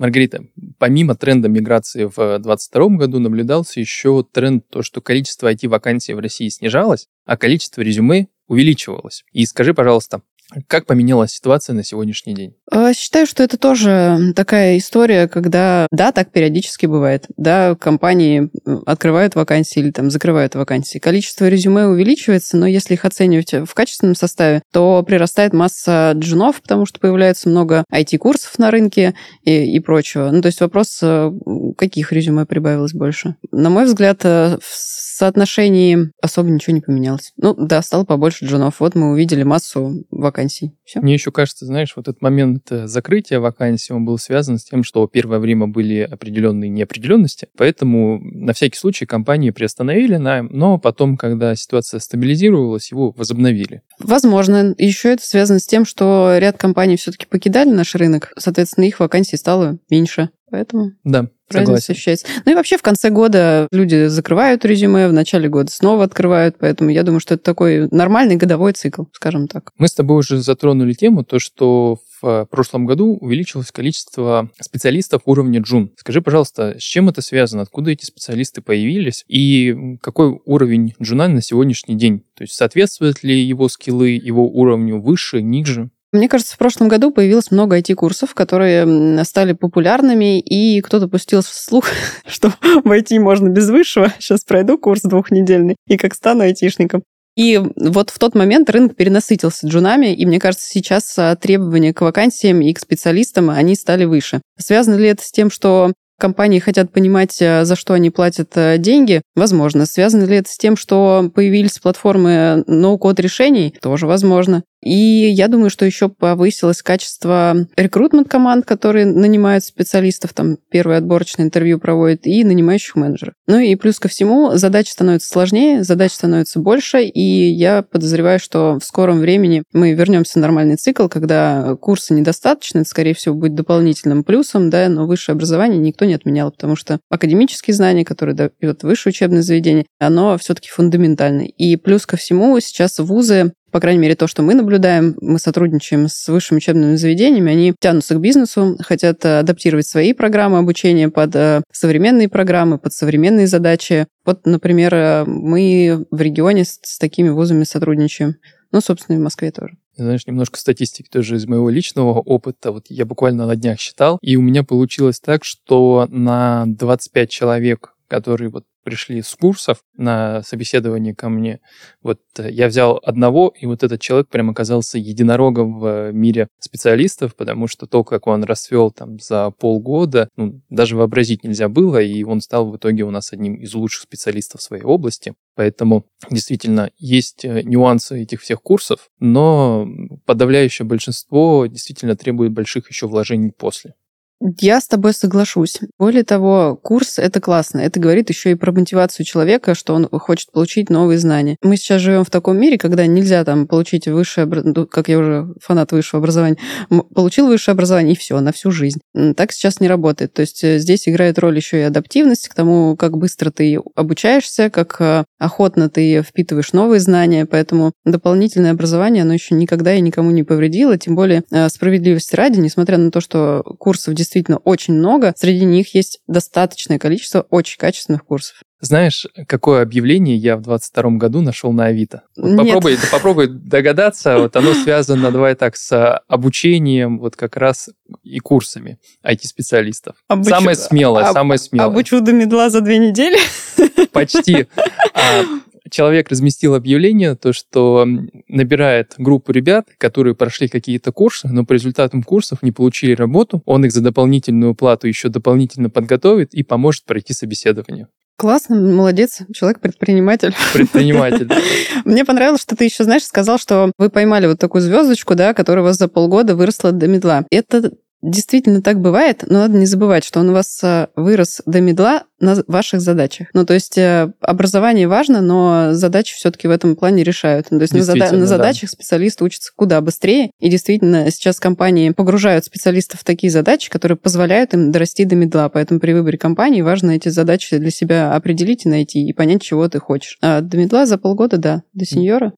Маргарита, 0.03 0.43
помимо 0.79 1.15
тренда 1.15 1.48
миграции 1.48 2.03
в 2.03 2.15
2022 2.17 2.88
году 2.98 3.19
наблюдался 3.19 3.79
еще 3.79 4.22
тренд, 4.29 4.67
то, 4.67 4.81
что 4.83 5.00
количество 5.00 5.50
IT-вакансий 5.50 6.13
в 6.13 6.19
России 6.19 6.50
снижалось, 6.50 7.07
а 7.25 7.38
количество 7.38 7.79
резюме 7.79 8.27
увеличивалось. 8.48 9.24
И 9.31 9.45
скажи, 9.45 9.74
пожалуйста, 9.74 10.22
как 10.67 10.86
поменялась 10.86 11.31
ситуация 11.31 11.74
на 11.74 11.83
сегодняшний 11.83 12.33
день? 12.33 12.55
А, 12.72 12.93
считаю, 12.93 13.25
что 13.25 13.43
это 13.43 13.57
тоже 13.57 14.33
такая 14.36 14.77
история, 14.77 15.27
когда, 15.27 15.88
да, 15.91 16.12
так 16.12 16.31
периодически 16.31 16.86
бывает. 16.86 17.25
Да, 17.38 17.75
компании 17.75 18.50
открывают 18.86 19.36
вакансии 19.36 19.79
или 19.79 19.91
там 19.91 20.10
закрывают 20.10 20.55
вакансии. 20.55 21.00
Количество 21.00 21.48
резюме 21.48 21.86
увеличивается, 21.86 22.57
но 22.57 22.67
если 22.67 22.93
их 22.93 23.05
оценивать 23.05 23.53
в 23.53 23.74
качественном 23.74 24.15
составе, 24.15 24.62
то 24.72 25.03
прирастает 25.03 25.53
масса 25.53 26.13
джунов, 26.15 26.62
потому 26.62 26.86
что 26.86 27.00
появляется 27.00 27.50
много 27.50 27.83
IT-курсов 27.91 28.57
на 28.57 28.72
рынке 28.72 29.15
и, 29.43 29.75
и 29.75 29.79
прочего. 29.79 30.29
Ну, 30.31 30.41
то 30.41 30.48
есть 30.48 30.62
вопрос, 30.62 31.00
э, 31.01 31.31
каких 31.77 32.12
резюме 32.12 32.45
прибавилось 32.45 32.93
больше. 32.93 33.36
На 33.51 33.69
мой 33.69 33.86
взгляд, 33.86 34.22
э, 34.24 34.57
в 34.62 34.75
соотношении 34.75 36.12
особо 36.22 36.50
ничего 36.50 36.75
не 36.75 36.81
поменялось. 36.81 37.33
Ну, 37.38 37.53
да, 37.53 37.81
стало 37.81 38.03
побольше 38.03 38.45
джунов. 38.45 38.79
Вот 38.79 38.95
мы 38.95 39.12
увидели 39.12 39.43
массу 39.43 40.05
вакансий 40.12 40.42
вакансий. 40.43 40.73
Все. 40.83 41.00
Мне 41.01 41.13
еще 41.13 41.31
кажется, 41.31 41.65
знаешь, 41.65 41.93
вот 41.95 42.07
этот 42.07 42.21
момент 42.21 42.71
э, 42.71 42.88
закрытия 42.88 43.39
вакансий, 43.39 43.93
он 43.93 44.05
был 44.05 44.17
связан 44.17 44.57
с 44.57 44.63
тем, 44.63 44.83
что 44.83 45.07
первое 45.07 45.39
время 45.39 45.67
были 45.67 46.00
определенные 46.00 46.69
неопределенности, 46.69 47.47
поэтому 47.57 48.19
на 48.19 48.53
всякий 48.53 48.77
случай 48.77 49.05
компании 49.05 49.51
приостановили 49.51 50.17
найм, 50.17 50.50
но 50.51 50.77
потом, 50.77 51.17
когда 51.17 51.55
ситуация 51.55 52.00
стабилизировалась, 52.00 52.91
его 52.91 53.12
возобновили. 53.12 53.81
Возможно. 54.00 54.73
Еще 54.77 55.13
это 55.13 55.25
связано 55.25 55.59
с 55.59 55.65
тем, 55.65 55.85
что 55.85 56.38
ряд 56.38 56.57
компаний 56.57 56.97
все-таки 56.97 57.25
покидали 57.25 57.69
наш 57.69 57.95
рынок, 57.95 58.31
соответственно, 58.38 58.85
их 58.85 59.00
вакансий 59.00 59.38
стало 59.38 59.77
меньше. 59.89 60.29
Поэтому 60.53 60.91
да, 61.03 61.29
разница 61.50 61.93
ощущается. 61.93 62.27
Ну 62.45 62.51
и 62.51 62.55
вообще 62.55 62.77
в 62.77 62.83
конце 62.83 63.10
года 63.10 63.67
люди 63.72 64.05
закрывают 64.05 64.63
резюме, 64.65 65.07
в 65.07 65.13
начале 65.13 65.50
года 65.50 65.72
снова 65.72 66.03
открывают, 66.03 66.57
поэтому 66.60 66.91
я 66.91 67.01
думаю, 67.01 67.19
что 67.22 67.33
это 67.33 67.43
такой 67.43 67.88
нормальный 67.89 68.36
годовой 68.36 68.74
цикл, 68.74 69.05
скажем 69.13 69.48
так. 69.48 69.72
Мы 69.79 69.88
с 69.88 69.95
тобой 69.95 70.19
уже 70.19 70.38
затронули 70.38 70.93
тему, 70.93 71.24
то, 71.24 71.39
что 71.39 71.98
в 72.22 72.45
прошлом 72.51 72.86
году 72.86 73.17
увеличилось 73.19 73.72
количество 73.72 74.51
специалистов 74.62 75.24
уровня 75.25 75.60
джун. 75.60 75.91
Скажи, 75.98 76.22
пожалуйста, 76.22 76.75
с 76.77 76.83
чем 76.83 77.10
это 77.10 77.24
связано? 77.24 77.63
Откуда 77.63 77.89
эти 77.89 78.05
специалисты 78.05 78.62
появились? 78.62 79.25
И 79.27 79.98
какой 80.01 80.39
уровень 80.45 80.93
джуна 81.01 81.27
на 81.29 81.41
сегодняшний 81.41 81.95
день? 81.95 82.19
То 82.36 82.43
есть 82.43 82.53
соответствуют 82.53 83.24
ли 83.24 83.41
его 83.43 83.67
скиллы 83.69 84.10
его 84.10 84.48
уровню 84.48 85.01
выше, 85.01 85.41
ниже? 85.41 85.89
Мне 86.13 86.29
кажется, 86.29 86.53
в 86.53 86.60
прошлом 86.60 86.89
году 86.89 87.10
появилось 87.12 87.50
много 87.50 87.79
IT-курсов, 87.79 88.36
которые 88.36 89.25
стали 89.25 89.53
популярными, 89.53 90.39
и 90.39 90.79
кто-то 90.82 91.08
пустил 91.08 91.41
слух, 91.41 91.86
что 92.27 92.50
в 92.50 92.88
IT 92.88 93.20
можно 93.20 93.50
без 93.50 93.70
высшего. 93.70 94.13
Сейчас 94.20 94.43
пройду 94.43 94.77
курс 94.77 95.01
двухнедельный, 95.01 95.75
и 95.88 95.98
как 95.98 96.13
стану 96.13 96.43
айтишником. 96.43 97.01
И 97.36 97.60
вот 97.75 98.12
в 98.12 98.20
тот 98.20 98.36
момент 98.36 98.70
рынок 98.70 98.96
перенасытился 98.96 99.65
джунами, 99.67 100.13
и 100.13 100.24
мне 100.27 100.39
кажется, 100.39 100.67
сейчас 100.70 101.17
а, 101.17 101.36
требования 101.36 101.91
к 101.91 102.01
вакансиям 102.01 102.62
и 102.62 102.72
к 102.74 102.79
специалистам, 102.79 103.50
они 103.50 103.74
стали 103.74 104.05
выше. 104.05 104.43
Связано 104.60 104.96
ли 104.96 105.08
это 105.08 105.24
с 105.24 105.32
тем, 105.32 105.50
что 105.50 105.93
компании 106.20 106.60
хотят 106.60 106.91
понимать, 106.91 107.41
э, 107.41 107.65
за 107.65 107.75
что 107.75 107.96
они 107.96 108.12
платят 108.12 108.51
э, 108.55 108.77
деньги, 108.77 109.24
возможно. 109.36 109.86
Связано 109.88 110.24
ли 110.25 110.38
это 110.38 110.50
с 110.50 110.58
тем, 110.58 110.77
что 110.77 111.32
появились 111.34 111.79
платформы 111.79 112.63
ноу-код 112.67 113.20
решений? 113.20 113.75
Тоже 113.82 114.05
возможно. 114.05 114.63
И 114.83 115.29
я 115.29 115.47
думаю, 115.47 115.69
что 115.69 115.85
еще 115.85 116.09
повысилось 116.09 116.81
качество 116.81 117.55
рекрутмент 117.75 118.27
команд, 118.27 118.65
которые 118.65 119.05
нанимают 119.05 119.63
специалистов, 119.63 120.33
там 120.33 120.57
первое 120.69 120.97
отборочное 120.97 121.45
интервью 121.45 121.79
проводят, 121.79 122.25
и 122.25 122.43
нанимающих 122.43 122.95
менеджеров. 122.95 123.33
Ну 123.47 123.59
и 123.59 123.75
плюс 123.75 123.99
ко 123.99 124.07
всему, 124.07 124.55
задачи 124.55 124.91
становятся 124.91 125.29
сложнее, 125.29 125.83
задач 125.83 126.11
становится 126.11 126.59
больше, 126.59 127.03
и 127.03 127.21
я 127.21 127.81
подозреваю, 127.81 128.39
что 128.39 128.77
в 128.79 128.83
скором 128.83 129.19
времени 129.19 129.63
мы 129.71 129.93
вернемся 129.93 130.33
в 130.33 130.41
нормальный 130.41 130.75
цикл, 130.75 131.07
когда 131.07 131.75
курсы 131.79 132.13
недостаточно, 132.13 132.79
это, 132.79 132.89
скорее 132.89 133.13
всего, 133.13 133.35
будет 133.35 133.55
дополнительным 133.55 134.23
плюсом, 134.23 134.69
да, 134.69 134.89
но 134.89 135.07
высшее 135.07 135.33
образование 135.35 135.79
никто 135.79 136.05
не 136.05 136.13
отменял, 136.13 136.51
потому 136.51 136.75
что 136.75 136.99
академические 137.09 137.73
знания, 137.73 138.03
которые 138.03 138.35
дает 138.35 138.83
высшее 138.83 139.11
учебное 139.11 139.41
заведение, 139.41 139.85
оно 139.99 140.37
все-таки 140.37 140.69
фундаментальное. 140.69 141.45
И 141.45 141.75
плюс 141.77 142.05
ко 142.05 142.17
всему 142.17 142.59
сейчас 142.59 142.99
вузы 142.99 143.53
по 143.73 143.79
крайней 143.79 143.99
мере, 143.99 144.15
то, 144.15 144.27
что 144.27 144.43
мы 144.43 144.53
наблюдаем, 144.53 145.17
мы 145.19 145.39
сотрудничаем 145.39 146.07
с 146.07 146.27
высшими 146.27 146.57
учебными 146.57 146.95
заведениями, 146.95 147.51
они 147.51 147.73
тянутся 147.79 148.13
к 148.13 148.21
бизнесу, 148.21 148.77
хотят 148.79 149.25
э, 149.25 149.39
адаптировать 149.39 149.87
свои 149.87 150.13
программы 150.13 150.59
обучения 150.59 151.09
под 151.09 151.35
э, 151.35 151.63
современные 151.71 152.29
программы, 152.29 152.77
под 152.77 152.93
современные 152.93 153.47
задачи. 153.47 154.05
Вот, 154.25 154.45
например, 154.45 154.93
э, 154.93 155.25
мы 155.25 156.05
в 156.11 156.21
регионе 156.21 156.65
с, 156.65 156.79
с 156.83 156.99
такими 156.99 157.29
вузами 157.29 157.63
сотрудничаем. 157.63 158.35
Ну, 158.71 158.79
собственно, 158.79 159.15
и 159.15 159.19
в 159.19 159.23
Москве 159.23 159.49
тоже. 159.49 159.75
Знаешь, 159.95 160.27
немножко 160.27 160.59
статистики 160.59 161.09
тоже 161.09 161.37
из 161.37 161.47
моего 161.47 161.71
личного 161.71 162.19
опыта. 162.19 162.71
Вот 162.71 162.85
я 162.89 163.05
буквально 163.05 163.47
на 163.47 163.55
днях 163.55 163.79
считал, 163.79 164.19
и 164.21 164.35
у 164.35 164.41
меня 164.43 164.63
получилось 164.63 165.19
так, 165.19 165.43
что 165.43 166.07
на 166.11 166.65
25 166.67 167.29
человек, 167.29 167.95
которые 168.07 168.51
вот 168.51 168.65
пришли 168.83 169.21
с 169.21 169.33
курсов 169.35 169.79
на 169.97 170.43
собеседование 170.43 171.15
ко 171.15 171.29
мне. 171.29 171.59
Вот 172.01 172.19
э, 172.37 172.49
я 172.51 172.67
взял 172.67 172.99
одного, 173.03 173.53
и 173.57 173.65
вот 173.65 173.83
этот 173.83 174.01
человек 174.01 174.29
прям 174.29 174.49
оказался 174.49 174.97
единорогом 174.97 175.79
в 175.79 176.11
мире 176.11 176.47
специалистов, 176.59 177.35
потому 177.35 177.67
что 177.67 177.87
то, 177.87 178.03
как 178.03 178.27
он 178.27 178.43
расцвел 178.43 178.91
там 178.91 179.19
за 179.19 179.51
полгода, 179.51 180.29
ну, 180.35 180.61
даже 180.69 180.95
вообразить 180.95 181.43
нельзя 181.43 181.69
было, 181.69 182.01
и 182.01 182.23
он 182.23 182.41
стал 182.41 182.69
в 182.69 182.77
итоге 182.77 183.03
у 183.03 183.11
нас 183.11 183.33
одним 183.33 183.55
из 183.55 183.73
лучших 183.73 184.03
специалистов 184.03 184.61
своей 184.61 184.83
области. 184.83 185.33
Поэтому 185.55 186.05
действительно 186.29 186.89
есть 186.97 187.45
э, 187.45 187.61
нюансы 187.63 188.23
этих 188.23 188.41
всех 188.41 188.61
курсов, 188.61 189.09
но 189.19 189.87
подавляющее 190.25 190.85
большинство 190.85 191.65
действительно 191.65 192.15
требует 192.15 192.51
больших 192.51 192.89
еще 192.89 193.07
вложений 193.07 193.53
после. 193.57 193.93
Я 194.59 194.81
с 194.81 194.88
тобой 194.89 195.13
соглашусь. 195.13 195.79
Более 195.97 196.23
того, 196.23 196.77
курс— 196.81 197.17
это 197.17 197.39
классно. 197.39 197.79
Это 197.79 198.01
говорит 198.01 198.29
еще 198.29 198.51
и 198.51 198.55
про 198.55 198.73
мотивацию 198.73 199.25
человека, 199.25 199.73
что 199.73 199.93
он 199.93 200.09
хочет 200.09 200.51
получить 200.51 200.89
новые 200.89 201.17
знания. 201.17 201.55
Мы 201.62 201.77
сейчас 201.77 202.01
живем 202.01 202.25
в 202.25 202.29
таком 202.29 202.57
мире, 202.57 202.77
когда 202.77 203.07
нельзя 203.07 203.45
там 203.45 203.67
получить 203.67 204.05
высшее, 204.07 204.45
ну, 204.45 204.85
как 204.85 205.07
я 205.07 205.17
уже 205.17 205.47
фанат 205.62 205.93
высшего 205.93 206.19
образования, 206.19 206.57
получил 207.15 207.47
высшее 207.47 207.71
образование 207.73 208.15
и 208.15 208.17
все, 208.17 208.38
на 208.41 208.51
всю 208.51 208.71
жизнь. 208.71 209.00
Так 209.38 209.53
сейчас 209.53 209.79
не 209.79 209.88
работает. 209.88 210.33
То 210.33 210.41
есть 210.41 210.62
э, 210.65 210.77
здесь 210.77 211.07
играет 211.07 211.39
роль 211.39 211.55
еще 211.55 211.79
и 211.79 211.83
адаптивность 211.83 212.50
к 212.50 212.53
тому, 212.53 212.97
как 212.97 213.17
быстро 213.17 213.50
ты 213.50 213.79
обучаешься, 213.95 214.69
как 214.69 215.00
э, 215.00 215.23
охотно 215.39 215.89
ты 215.89 216.21
впитываешь 216.21 216.73
новые 216.73 217.00
знания. 217.00 217.45
Поэтому 217.45 217.93
дополнительное 218.03 218.71
образование, 218.71 219.23
оно 219.23 219.33
еще 219.33 219.55
никогда 219.55 219.95
и 219.95 220.01
никому 220.01 220.31
не 220.31 220.43
повредило. 220.43 220.97
Тем 220.97 221.15
более 221.15 221.43
э, 221.50 221.69
справедливости 221.69 222.35
ради, 222.35 222.59
несмотря 222.59 222.97
на 222.97 223.09
то, 223.09 223.21
что 223.21 223.63
курсов 223.79 224.13
действительно 224.13 224.32
действительно 224.33 224.57
очень 224.57 224.95
много. 224.95 225.33
Среди 225.37 225.65
них 225.65 225.93
есть 225.93 226.19
достаточное 226.27 226.97
количество 226.97 227.45
очень 227.49 227.77
качественных 227.77 228.25
курсов. 228.25 228.57
Знаешь, 228.79 229.27
какое 229.47 229.81
объявление 229.81 230.35
я 230.35 230.57
в 230.57 230.61
22 230.61 231.11
году 231.11 231.41
нашел 231.41 231.71
на 231.71 231.85
Авито? 231.85 232.23
Вот 232.35 232.57
попробуй, 232.57 232.97
попробуй 233.11 233.47
догадаться. 233.47 234.39
Вот 234.39 234.55
оно 234.55 234.73
связано, 234.73 235.31
давай 235.31 235.55
так, 235.55 235.77
с 235.77 236.17
обучением 236.27 237.19
вот 237.19 237.35
как 237.35 237.55
раз 237.55 237.89
и 238.23 238.39
курсами 238.39 238.99
IT-специалистов. 239.25 240.15
Обучу... 240.27 240.49
Самое 240.49 240.75
смелое, 240.75 241.25
Об... 241.25 241.33
самое 241.33 241.59
смелое. 241.59 241.87
Обучу 241.87 242.19
до 242.19 242.33
медла 242.33 242.69
за 242.69 242.81
две 242.81 242.97
недели? 242.97 243.37
Почти. 244.11 244.67
А, 245.13 245.43
человек 245.93 246.29
разместил 246.29 246.75
объявление, 246.75 247.35
то, 247.35 247.53
что 247.53 248.05
набирает 248.47 249.13
группу 249.17 249.51
ребят, 249.51 249.88
которые 249.97 250.35
прошли 250.35 250.67
какие-то 250.67 251.12
курсы, 251.12 251.47
но 251.47 251.65
по 251.65 251.73
результатам 251.73 252.23
курсов 252.23 252.63
не 252.63 252.71
получили 252.71 253.13
работу. 253.13 253.62
Он 253.65 253.85
их 253.85 253.91
за 253.91 254.01
дополнительную 254.01 254.75
плату 254.75 255.07
еще 255.07 255.29
дополнительно 255.29 255.89
подготовит 255.89 256.53
и 256.53 256.63
поможет 256.63 257.05
пройти 257.05 257.33
собеседование. 257.33 258.07
Классно, 258.35 258.75
молодец, 258.75 259.41
человек-предприниматель. 259.53 260.55
Предприниматель. 260.73 261.50
Мне 262.05 262.25
понравилось, 262.25 262.62
что 262.62 262.75
ты 262.75 262.85
еще, 262.85 263.03
знаешь, 263.03 263.23
сказал, 263.23 263.59
что 263.59 263.91
вы 264.00 264.09
поймали 264.09 264.47
вот 264.47 264.57
такую 264.57 264.81
звездочку, 264.81 265.35
да, 265.35 265.53
которая 265.53 265.83
у 265.83 265.88
вас 265.88 265.97
за 265.97 266.07
полгода 266.07 266.55
выросла 266.55 266.91
до 266.91 267.07
медла. 267.07 267.45
Это 267.51 267.91
Действительно 268.23 268.81
так 268.81 269.01
бывает, 269.01 269.43
но 269.47 269.59
надо 269.59 269.77
не 269.77 269.85
забывать, 269.85 270.23
что 270.23 270.39
он 270.39 270.49
у 270.49 270.53
вас 270.53 270.79
э, 270.81 271.07
вырос 271.17 271.61
до 271.65 271.81
медла 271.81 272.23
на 272.39 272.63
ваших 272.67 273.01
задачах. 273.01 273.47
Ну, 273.53 273.65
то 273.65 273.73
есть 273.73 273.97
э, 273.97 274.31
образование 274.39 275.09
важно, 275.09 275.41
но 275.41 275.89
задачи 275.91 276.33
все-таки 276.33 276.69
в 276.69 276.71
этом 276.71 276.95
плане 276.95 277.23
решают. 277.23 277.67
Ну, 277.69 277.79
то 277.79 277.81
есть 277.81 277.93
на, 277.93 278.01
зада- 278.01 278.33
на 278.33 278.45
задачах 278.45 278.89
да. 278.89 278.93
специалисты 278.93 279.43
учатся 279.43 279.73
куда 279.75 279.99
быстрее, 279.99 280.51
и 280.61 280.69
действительно 280.69 281.29
сейчас 281.31 281.59
компании 281.59 282.11
погружают 282.11 282.63
специалистов 282.63 283.19
в 283.19 283.23
такие 283.25 283.51
задачи, 283.51 283.89
которые 283.89 284.17
позволяют 284.17 284.73
им 284.73 284.93
дорасти 284.93 285.25
до 285.25 285.35
медла. 285.35 285.67
Поэтому 285.67 285.99
при 285.99 286.13
выборе 286.13 286.37
компании 286.37 286.81
важно 286.81 287.11
эти 287.11 287.27
задачи 287.27 287.77
для 287.77 287.91
себя 287.91 288.33
определить 288.33 288.85
и 288.85 288.89
найти, 288.89 289.25
и 289.25 289.33
понять, 289.33 289.63
чего 289.63 289.89
ты 289.89 289.99
хочешь. 289.99 290.37
А 290.41 290.61
до 290.61 290.77
медла 290.77 291.05
за 291.05 291.17
полгода, 291.17 291.57
да. 291.57 291.83
До 291.91 292.05
сеньора 292.05 292.53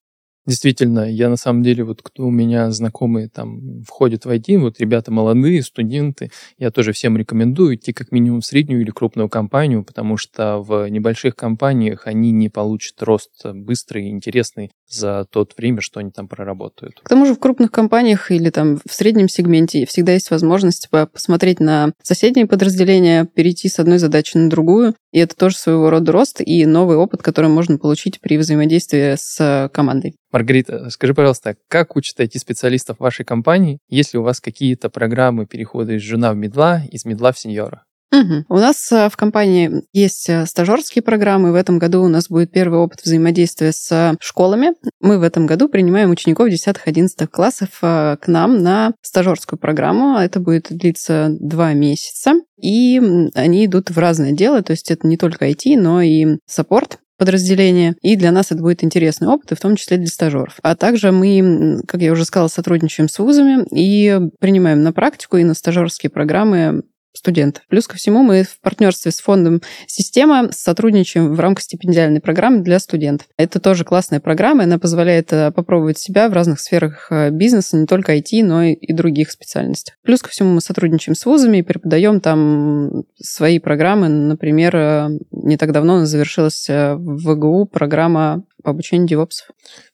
Действительно, 0.45 1.09
я 1.09 1.29
на 1.29 1.37
самом 1.37 1.63
деле, 1.63 1.83
вот 1.83 2.01
кто 2.03 2.27
у 2.27 2.31
меня 2.31 2.69
знакомые 2.71 3.29
там 3.29 3.81
входят 3.83 4.25
в 4.25 4.29
IT, 4.29 4.57
вот 4.59 4.79
ребята 4.79 5.11
молодые, 5.11 5.63
студенты, 5.63 6.31
я 6.57 6.71
тоже 6.71 6.91
всем 6.91 7.17
рекомендую 7.17 7.75
идти 7.75 7.93
как 7.93 8.11
минимум 8.11 8.41
в 8.41 8.45
среднюю 8.45 8.81
или 8.81 8.91
крупную 8.91 9.29
компанию, 9.29 9.83
потому 9.83 10.17
что 10.17 10.59
в 10.59 10.87
небольших 10.87 11.35
компаниях 11.35 12.05
они 12.05 12.31
не 12.31 12.49
получат 12.49 13.01
рост 13.01 13.31
быстрый 13.43 14.05
и 14.05 14.09
интересный 14.09 14.71
за 14.87 15.25
тот 15.29 15.53
время, 15.57 15.81
что 15.81 15.99
они 15.99 16.11
там 16.11 16.27
проработают. 16.27 16.99
К 17.01 17.09
тому 17.09 17.25
же 17.25 17.33
в 17.33 17.39
крупных 17.39 17.71
компаниях 17.71 18.29
или 18.31 18.51
там 18.51 18.77
в 18.85 18.93
среднем 18.93 19.27
сегменте 19.27 19.85
всегда 19.87 20.13
есть 20.13 20.29
возможность 20.29 20.89
посмотреть 20.89 21.59
на 21.59 21.91
соседние 22.03 22.45
подразделения, 22.45 23.25
перейти 23.25 23.67
с 23.67 23.79
одной 23.79 23.97
задачи 23.97 24.37
на 24.37 24.49
другую, 24.49 24.93
и 25.11 25.19
это 25.19 25.35
тоже 25.35 25.57
своего 25.57 25.89
рода 25.89 26.11
рост 26.11 26.39
и 26.39 26.65
новый 26.65 26.97
опыт, 26.97 27.23
который 27.23 27.49
можно 27.49 27.79
получить 27.79 28.21
при 28.21 28.37
взаимодействии 28.37 29.15
с 29.17 29.69
командой. 29.73 30.15
Маргарита, 30.35 30.89
скажи, 30.89 31.13
пожалуйста, 31.13 31.55
как 31.69 31.95
учат 31.95 32.19
IT-специалистов 32.19 32.99
вашей 32.99 33.23
компании, 33.23 33.79
если 33.87 34.17
у 34.17 34.21
вас 34.21 34.41
какие-то 34.41 34.89
программы 34.89 35.45
перехода 35.45 35.93
из 35.93 36.01
жена 36.01 36.33
в 36.33 36.35
медла, 36.35 36.81
из 36.91 37.05
медла 37.05 37.31
в 37.31 37.39
сеньора? 37.39 37.85
Угу. 38.11 38.43
У 38.49 38.55
нас 38.55 38.91
э, 38.91 39.09
в 39.09 39.15
компании 39.15 39.83
есть 39.93 40.27
э, 40.29 40.45
стажерские 40.45 41.03
программы. 41.03 41.53
В 41.53 41.55
этом 41.55 41.79
году 41.79 42.03
у 42.03 42.09
нас 42.09 42.27
будет 42.27 42.51
первый 42.51 42.79
опыт 42.79 42.99
взаимодействия 43.03 43.71
с 43.71 44.17
школами. 44.19 44.73
Мы 44.99 45.19
в 45.19 45.23
этом 45.23 45.45
году 45.45 45.69
принимаем 45.69 46.11
учеников 46.11 46.49
10-11 46.49 47.27
классов 47.27 47.69
э, 47.81 48.17
к 48.19 48.27
нам 48.27 48.61
на 48.61 48.91
стажерскую 49.01 49.57
программу. 49.57 50.17
Это 50.17 50.41
будет 50.41 50.67
длиться 50.69 51.29
два 51.39 51.71
месяца. 51.71 52.33
И 52.61 52.99
они 53.33 53.65
идут 53.65 53.89
в 53.89 53.97
разное 53.97 54.33
дело, 54.33 54.61
то 54.63 54.71
есть 54.71 54.91
это 54.91 55.07
не 55.07 55.17
только 55.17 55.49
IT, 55.49 55.77
но 55.77 56.01
и 56.01 56.37
саппорт, 56.45 56.99
подразделения. 57.17 57.95
И 58.01 58.15
для 58.15 58.31
нас 58.31 58.51
это 58.51 58.61
будет 58.61 58.83
интересный 58.83 59.27
опыт, 59.27 59.51
и 59.51 59.55
в 59.55 59.59
том 59.59 59.75
числе 59.75 59.97
для 59.97 60.07
стажеров. 60.07 60.57
А 60.61 60.75
также 60.75 61.11
мы, 61.11 61.81
как 61.87 62.01
я 62.01 62.11
уже 62.11 62.25
сказала, 62.25 62.47
сотрудничаем 62.47 63.09
с 63.09 63.19
вузами 63.19 63.65
и 63.71 64.19
принимаем 64.39 64.81
на 64.81 64.93
практику 64.93 65.37
и 65.37 65.43
на 65.43 65.53
стажерские 65.53 66.09
программы 66.09 66.83
студентов. 67.15 67.63
Плюс 67.67 67.87
ко 67.87 67.95
всему 67.95 68.23
мы 68.23 68.43
в 68.43 68.59
партнерстве 68.61 69.11
с 69.11 69.19
фондом 69.19 69.61
«Система» 69.87 70.49
сотрудничаем 70.51 71.33
в 71.33 71.39
рамках 71.39 71.63
стипендиальной 71.63 72.19
программы 72.19 72.61
для 72.61 72.79
студентов. 72.79 73.27
Это 73.37 73.59
тоже 73.59 73.83
классная 73.83 74.19
программа, 74.19 74.63
она 74.63 74.79
позволяет 74.79 75.31
э, 75.33 75.51
попробовать 75.51 75.97
себя 75.97 76.29
в 76.29 76.33
разных 76.33 76.59
сферах 76.59 77.07
э, 77.09 77.29
бизнеса, 77.29 77.77
не 77.77 77.85
только 77.85 78.15
IT, 78.15 78.43
но 78.43 78.63
и 78.63 78.93
других 78.93 79.31
специальностях. 79.31 79.95
Плюс 80.03 80.21
ко 80.21 80.29
всему 80.29 80.53
мы 80.53 80.61
сотрудничаем 80.61 81.15
с 81.15 81.25
вузами 81.25 81.57
и 81.57 81.61
преподаем 81.61 82.19
там 82.19 83.03
свои 83.15 83.59
программы. 83.59 84.07
Например, 84.07 84.75
э, 84.75 85.09
не 85.31 85.57
так 85.57 85.71
давно 85.71 86.05
завершилась 86.05 86.67
в 86.67 86.97
ВГУ 86.97 87.65
программа 87.65 88.43
по 88.63 88.71
обучению 88.71 89.07
девопсов. 89.07 89.47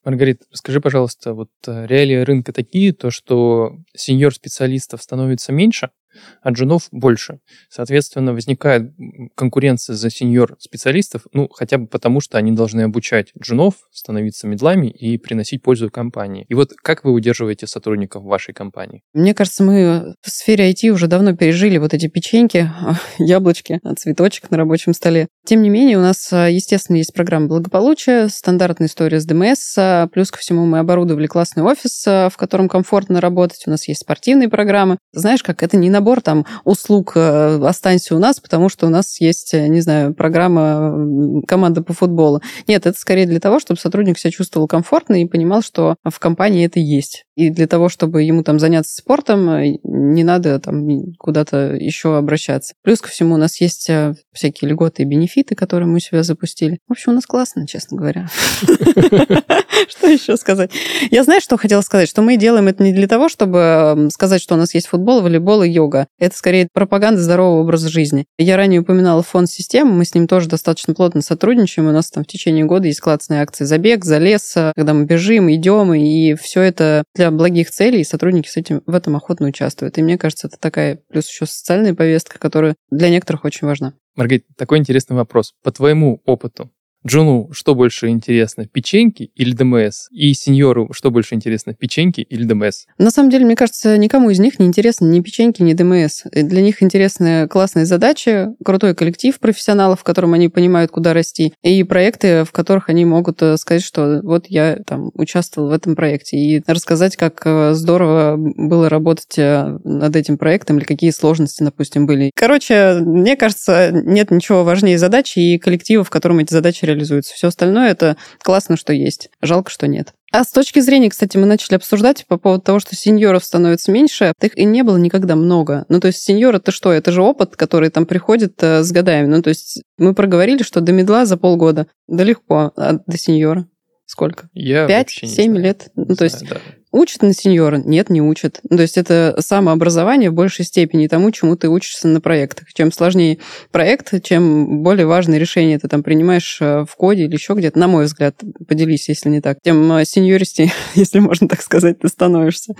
Маргарита, 0.05 0.45
скажи, 0.53 0.79
пожалуйста, 0.79 1.33
вот 1.33 1.49
реалии 1.65 2.21
рынка 2.21 2.53
такие, 2.53 2.93
то, 2.93 3.11
что 3.11 3.75
сеньор-специалистов 3.93 5.01
становится 5.01 5.51
меньше, 5.51 5.89
а 6.41 6.51
джунов 6.51 6.87
больше. 6.91 7.39
Соответственно, 7.69 8.33
возникает 8.33 8.91
конкуренция 9.35 9.95
за 9.95 10.09
сеньор-специалистов, 10.09 11.23
ну, 11.33 11.47
хотя 11.49 11.77
бы 11.77 11.87
потому, 11.87 12.21
что 12.21 12.37
они 12.37 12.51
должны 12.51 12.81
обучать 12.81 13.31
джунов, 13.41 13.75
становиться 13.91 14.47
медлами 14.47 14.87
и 14.87 15.17
приносить 15.17 15.61
пользу 15.61 15.89
компании. 15.89 16.45
И 16.49 16.53
вот 16.53 16.73
как 16.73 17.03
вы 17.03 17.11
удерживаете 17.11 17.67
сотрудников 17.67 18.23
вашей 18.23 18.53
компании? 18.53 19.03
Мне 19.13 19.33
кажется, 19.33 19.63
мы 19.63 20.15
в 20.21 20.29
сфере 20.29 20.71
IT 20.71 20.89
уже 20.89 21.07
давно 21.07 21.35
пережили 21.35 21.77
вот 21.77 21.93
эти 21.93 22.07
печеньки, 22.07 22.71
яблочки, 23.17 23.79
цветочек 23.97 24.51
на 24.51 24.57
рабочем 24.57 24.93
столе. 24.93 25.27
Тем 25.45 25.61
не 25.61 25.69
менее, 25.69 25.97
у 25.97 26.01
нас, 26.01 26.31
естественно, 26.31 26.97
есть 26.97 27.13
программа 27.13 27.47
благополучия, 27.47 28.27
стандартная 28.27 28.87
история 28.87 29.19
с 29.19 29.25
ДМС, 29.25 29.77
плюс 30.11 30.31
ко 30.31 30.39
всему 30.39 30.65
мы 30.65 30.79
оборудовали 30.79 31.27
классный 31.27 31.63
офис, 31.63 32.05
в 32.05 32.33
котором 32.37 32.67
комфортно 32.67 33.21
работать, 33.21 33.63
у 33.65 33.69
нас 33.69 33.87
есть 33.87 34.01
спортивные 34.01 34.49
программы. 34.49 34.97
Знаешь, 35.13 35.43
как 35.43 35.63
это 35.63 35.77
не 35.77 35.89
на 35.89 36.01
набор 36.01 36.21
там 36.21 36.45
услуг 36.65 37.13
э, 37.15 37.59
«Останься 37.63 38.15
у 38.15 38.19
нас», 38.19 38.39
потому 38.39 38.69
что 38.69 38.87
у 38.87 38.89
нас 38.89 39.21
есть, 39.21 39.53
э, 39.53 39.67
не 39.67 39.81
знаю, 39.81 40.15
программа 40.15 41.43
команда 41.47 41.83
по 41.83 41.93
футболу. 41.93 42.41
Нет, 42.67 42.87
это 42.87 42.97
скорее 42.97 43.27
для 43.27 43.39
того, 43.39 43.59
чтобы 43.59 43.79
сотрудник 43.79 44.17
себя 44.17 44.31
чувствовал 44.31 44.67
комфортно 44.67 45.21
и 45.21 45.27
понимал, 45.27 45.61
что 45.61 45.95
в 46.03 46.17
компании 46.17 46.65
это 46.65 46.79
есть. 46.79 47.25
И 47.35 47.51
для 47.51 47.67
того, 47.67 47.87
чтобы 47.87 48.23
ему 48.23 48.43
там 48.43 48.59
заняться 48.59 48.95
спортом, 48.95 49.47
э, 49.49 49.77
не 49.83 50.23
надо 50.23 50.59
там 50.59 51.13
куда-то 51.19 51.75
еще 51.75 52.17
обращаться. 52.17 52.73
Плюс 52.83 52.99
ко 52.99 53.09
всему 53.09 53.35
у 53.35 53.37
нас 53.37 53.61
есть 53.61 53.89
всякие 54.33 54.71
льготы 54.71 55.03
и 55.03 55.05
бенефиты, 55.05 55.30
которые 55.55 55.87
мы 55.87 55.95
у 55.95 55.99
себя 55.99 56.23
запустили. 56.23 56.79
В 56.87 56.91
общем, 56.91 57.11
у 57.11 57.15
нас 57.15 57.25
классно, 57.25 57.67
честно 57.67 57.97
говоря. 57.97 58.27
Что 59.89 60.07
еще 60.07 60.37
сказать? 60.37 60.71
Я 61.09 61.23
знаю, 61.23 61.41
что 61.41 61.57
хотела 61.57 61.81
сказать, 61.81 62.09
что 62.09 62.21
мы 62.21 62.37
делаем 62.37 62.67
это 62.67 62.83
не 62.83 62.93
для 62.93 63.07
того, 63.07 63.29
чтобы 63.29 64.09
сказать, 64.11 64.41
что 64.41 64.55
у 64.55 64.57
нас 64.57 64.73
есть 64.73 64.87
футбол, 64.87 65.21
волейбол 65.21 65.63
и 65.63 65.69
йога. 65.69 66.07
Это 66.19 66.35
скорее 66.35 66.67
пропаганда 66.71 67.21
здорового 67.21 67.61
образа 67.61 67.89
жизни. 67.89 68.25
Я 68.37 68.57
ранее 68.57 68.81
упоминала 68.81 69.23
фонд 69.23 69.49
систем, 69.49 69.87
мы 69.87 70.05
с 70.05 70.13
ним 70.13 70.27
тоже 70.27 70.49
достаточно 70.49 70.93
плотно 70.93 71.21
сотрудничаем. 71.21 71.87
У 71.87 71.91
нас 71.91 72.09
там 72.09 72.23
в 72.23 72.27
течение 72.27 72.65
года 72.65 72.87
есть 72.87 72.99
классные 72.99 73.41
акции 73.41 73.65
«Забег», 73.65 74.05
«Залез», 74.05 74.55
когда 74.75 74.93
мы 74.93 75.05
бежим, 75.05 75.51
идем, 75.51 75.93
и 75.93 76.35
все 76.35 76.61
это 76.61 77.03
для 77.15 77.31
благих 77.31 77.71
целей, 77.71 78.01
и 78.01 78.05
сотрудники 78.05 78.49
с 78.49 78.57
этим, 78.57 78.81
в 78.85 78.93
этом 78.93 79.15
охотно 79.15 79.47
участвуют. 79.47 79.97
И 79.97 80.03
мне 80.03 80.17
кажется, 80.17 80.47
это 80.47 80.57
такая 80.59 80.99
плюс 81.09 81.27
еще 81.29 81.45
социальная 81.45 81.93
повестка, 81.93 82.39
которая 82.39 82.75
для 82.89 83.09
некоторых 83.09 83.45
очень 83.45 83.67
важна. 83.67 83.93
Маргарита, 84.15 84.45
такой 84.55 84.77
интересный 84.79 85.15
вопрос. 85.15 85.53
По 85.63 85.71
твоему 85.71 86.21
опыту, 86.25 86.71
Джуну 87.05 87.49
что 87.51 87.73
больше 87.73 88.09
интересно, 88.09 88.67
печеньки 88.67 89.31
или 89.35 89.53
ДМС? 89.53 90.07
И 90.11 90.33
сеньору 90.33 90.89
что 90.93 91.09
больше 91.09 91.35
интересно, 91.35 91.73
печеньки 91.73 92.21
или 92.21 92.43
ДМС? 92.43 92.85
На 92.97 93.09
самом 93.09 93.29
деле, 93.29 93.45
мне 93.45 93.55
кажется, 93.55 93.97
никому 93.97 94.29
из 94.29 94.39
них 94.39 94.59
не 94.59 94.67
интересно 94.67 95.05
ни 95.05 95.19
печеньки, 95.21 95.63
ни 95.63 95.73
ДМС. 95.73 96.23
Для 96.31 96.61
них 96.61 96.83
интересны 96.83 97.47
классные 97.47 97.85
задачи, 97.85 98.49
крутой 98.63 98.93
коллектив 98.95 99.37
профессионалов, 99.39 100.01
в 100.01 100.03
котором 100.03 100.33
они 100.33 100.49
понимают, 100.49 100.91
куда 100.91 101.13
расти, 101.13 101.53
и 101.63 101.83
проекты, 101.83 102.43
в 102.43 102.51
которых 102.51 102.89
они 102.89 103.05
могут 103.05 103.41
э, 103.41 103.57
сказать, 103.57 103.83
что 103.83 104.21
вот 104.23 104.45
я 104.47 104.77
там 104.85 105.11
участвовал 105.15 105.69
в 105.69 105.73
этом 105.73 105.95
проекте, 105.95 106.37
и 106.37 106.63
рассказать, 106.67 107.15
как 107.15 107.41
э, 107.45 107.73
здорово 107.73 108.35
было 108.37 108.89
работать 108.89 109.37
э, 109.37 109.79
над 109.83 110.15
этим 110.15 110.37
проектом, 110.37 110.77
или 110.77 110.85
какие 110.85 111.09
сложности, 111.09 111.63
допустим, 111.63 112.05
были. 112.05 112.31
Короче, 112.35 112.99
мне 113.01 113.35
кажется, 113.35 113.91
нет 113.91 114.31
ничего 114.31 114.63
важнее 114.63 114.97
задачи 114.97 115.39
и 115.39 115.57
коллектива, 115.57 116.03
в 116.03 116.09
котором 116.09 116.39
эти 116.39 116.53
задачи 116.53 116.85
реализуется. 116.91 117.33
Все 117.33 117.47
остальное 117.47 117.91
это 117.91 118.17
классно, 118.43 118.77
что 118.77 118.93
есть. 118.93 119.29
Жалко, 119.41 119.69
что 119.69 119.87
нет. 119.87 120.13
А 120.31 120.45
с 120.45 120.51
точки 120.51 120.79
зрения, 120.79 121.09
кстати, 121.09 121.35
мы 121.37 121.45
начали 121.45 121.75
обсуждать 121.75 122.25
по 122.25 122.37
поводу 122.37 122.63
того, 122.63 122.79
что 122.79 122.95
сеньоров 122.95 123.43
становится 123.43 123.91
меньше. 123.91 124.31
Их 124.41 124.57
и 124.57 124.63
не 124.63 124.83
было 124.83 124.97
никогда 124.97 125.35
много. 125.35 125.85
Ну, 125.89 125.99
то 125.99 126.07
есть 126.07 126.21
сеньор 126.23 126.55
это 126.55 126.71
что? 126.71 126.91
Это 126.93 127.11
же 127.11 127.21
опыт, 127.21 127.57
который 127.57 127.89
там 127.89 128.05
приходит 128.05 128.53
э, 128.63 128.81
с 128.81 128.91
годами. 128.91 129.25
Ну, 129.25 129.41
то 129.41 129.49
есть 129.49 129.81
мы 129.97 130.13
проговорили, 130.13 130.63
что 130.63 130.79
до 130.79 130.93
медла 130.93 131.25
за 131.25 131.35
полгода. 131.35 131.87
Да 132.07 132.23
легко. 132.23 132.71
А 132.77 132.99
до 133.05 133.17
сеньора? 133.17 133.67
Сколько? 134.11 134.49
Я 134.53 134.87
Пять, 134.87 135.11
семь 135.23 135.57
лет? 135.57 135.87
Ну, 135.95 136.17
то 136.17 136.25
есть 136.25 136.45
да. 136.45 136.57
Учат 136.91 137.21
на 137.21 137.33
сеньора? 137.33 137.77
Нет, 137.77 138.09
не 138.09 138.21
учат. 138.21 138.59
Ну, 138.69 138.75
то 138.75 138.81
есть 138.81 138.97
это 138.97 139.37
самообразование 139.39 140.31
в 140.31 140.33
большей 140.33 140.65
степени 140.65 141.07
тому, 141.07 141.31
чему 141.31 141.55
ты 141.55 141.69
учишься 141.69 142.09
на 142.09 142.19
проектах. 142.19 142.73
Чем 142.73 142.91
сложнее 142.91 143.37
проект, 143.71 144.21
чем 144.21 144.83
более 144.83 145.05
важные 145.05 145.39
решения 145.39 145.79
ты 145.79 145.87
там 145.87 146.03
принимаешь 146.03 146.57
э, 146.59 146.83
в 146.83 146.93
коде 146.97 147.23
или 147.23 147.35
еще 147.35 147.53
где-то, 147.53 147.79
на 147.79 147.87
мой 147.87 148.03
взгляд, 148.03 148.35
поделись, 148.67 149.07
если 149.07 149.29
не 149.29 149.39
так, 149.39 149.59
тем 149.63 149.89
э, 149.93 150.03
сеньористи, 150.03 150.69
если 150.95 151.19
можно 151.19 151.47
так 151.47 151.61
сказать, 151.61 151.99
ты 151.99 152.09
становишься. 152.09 152.73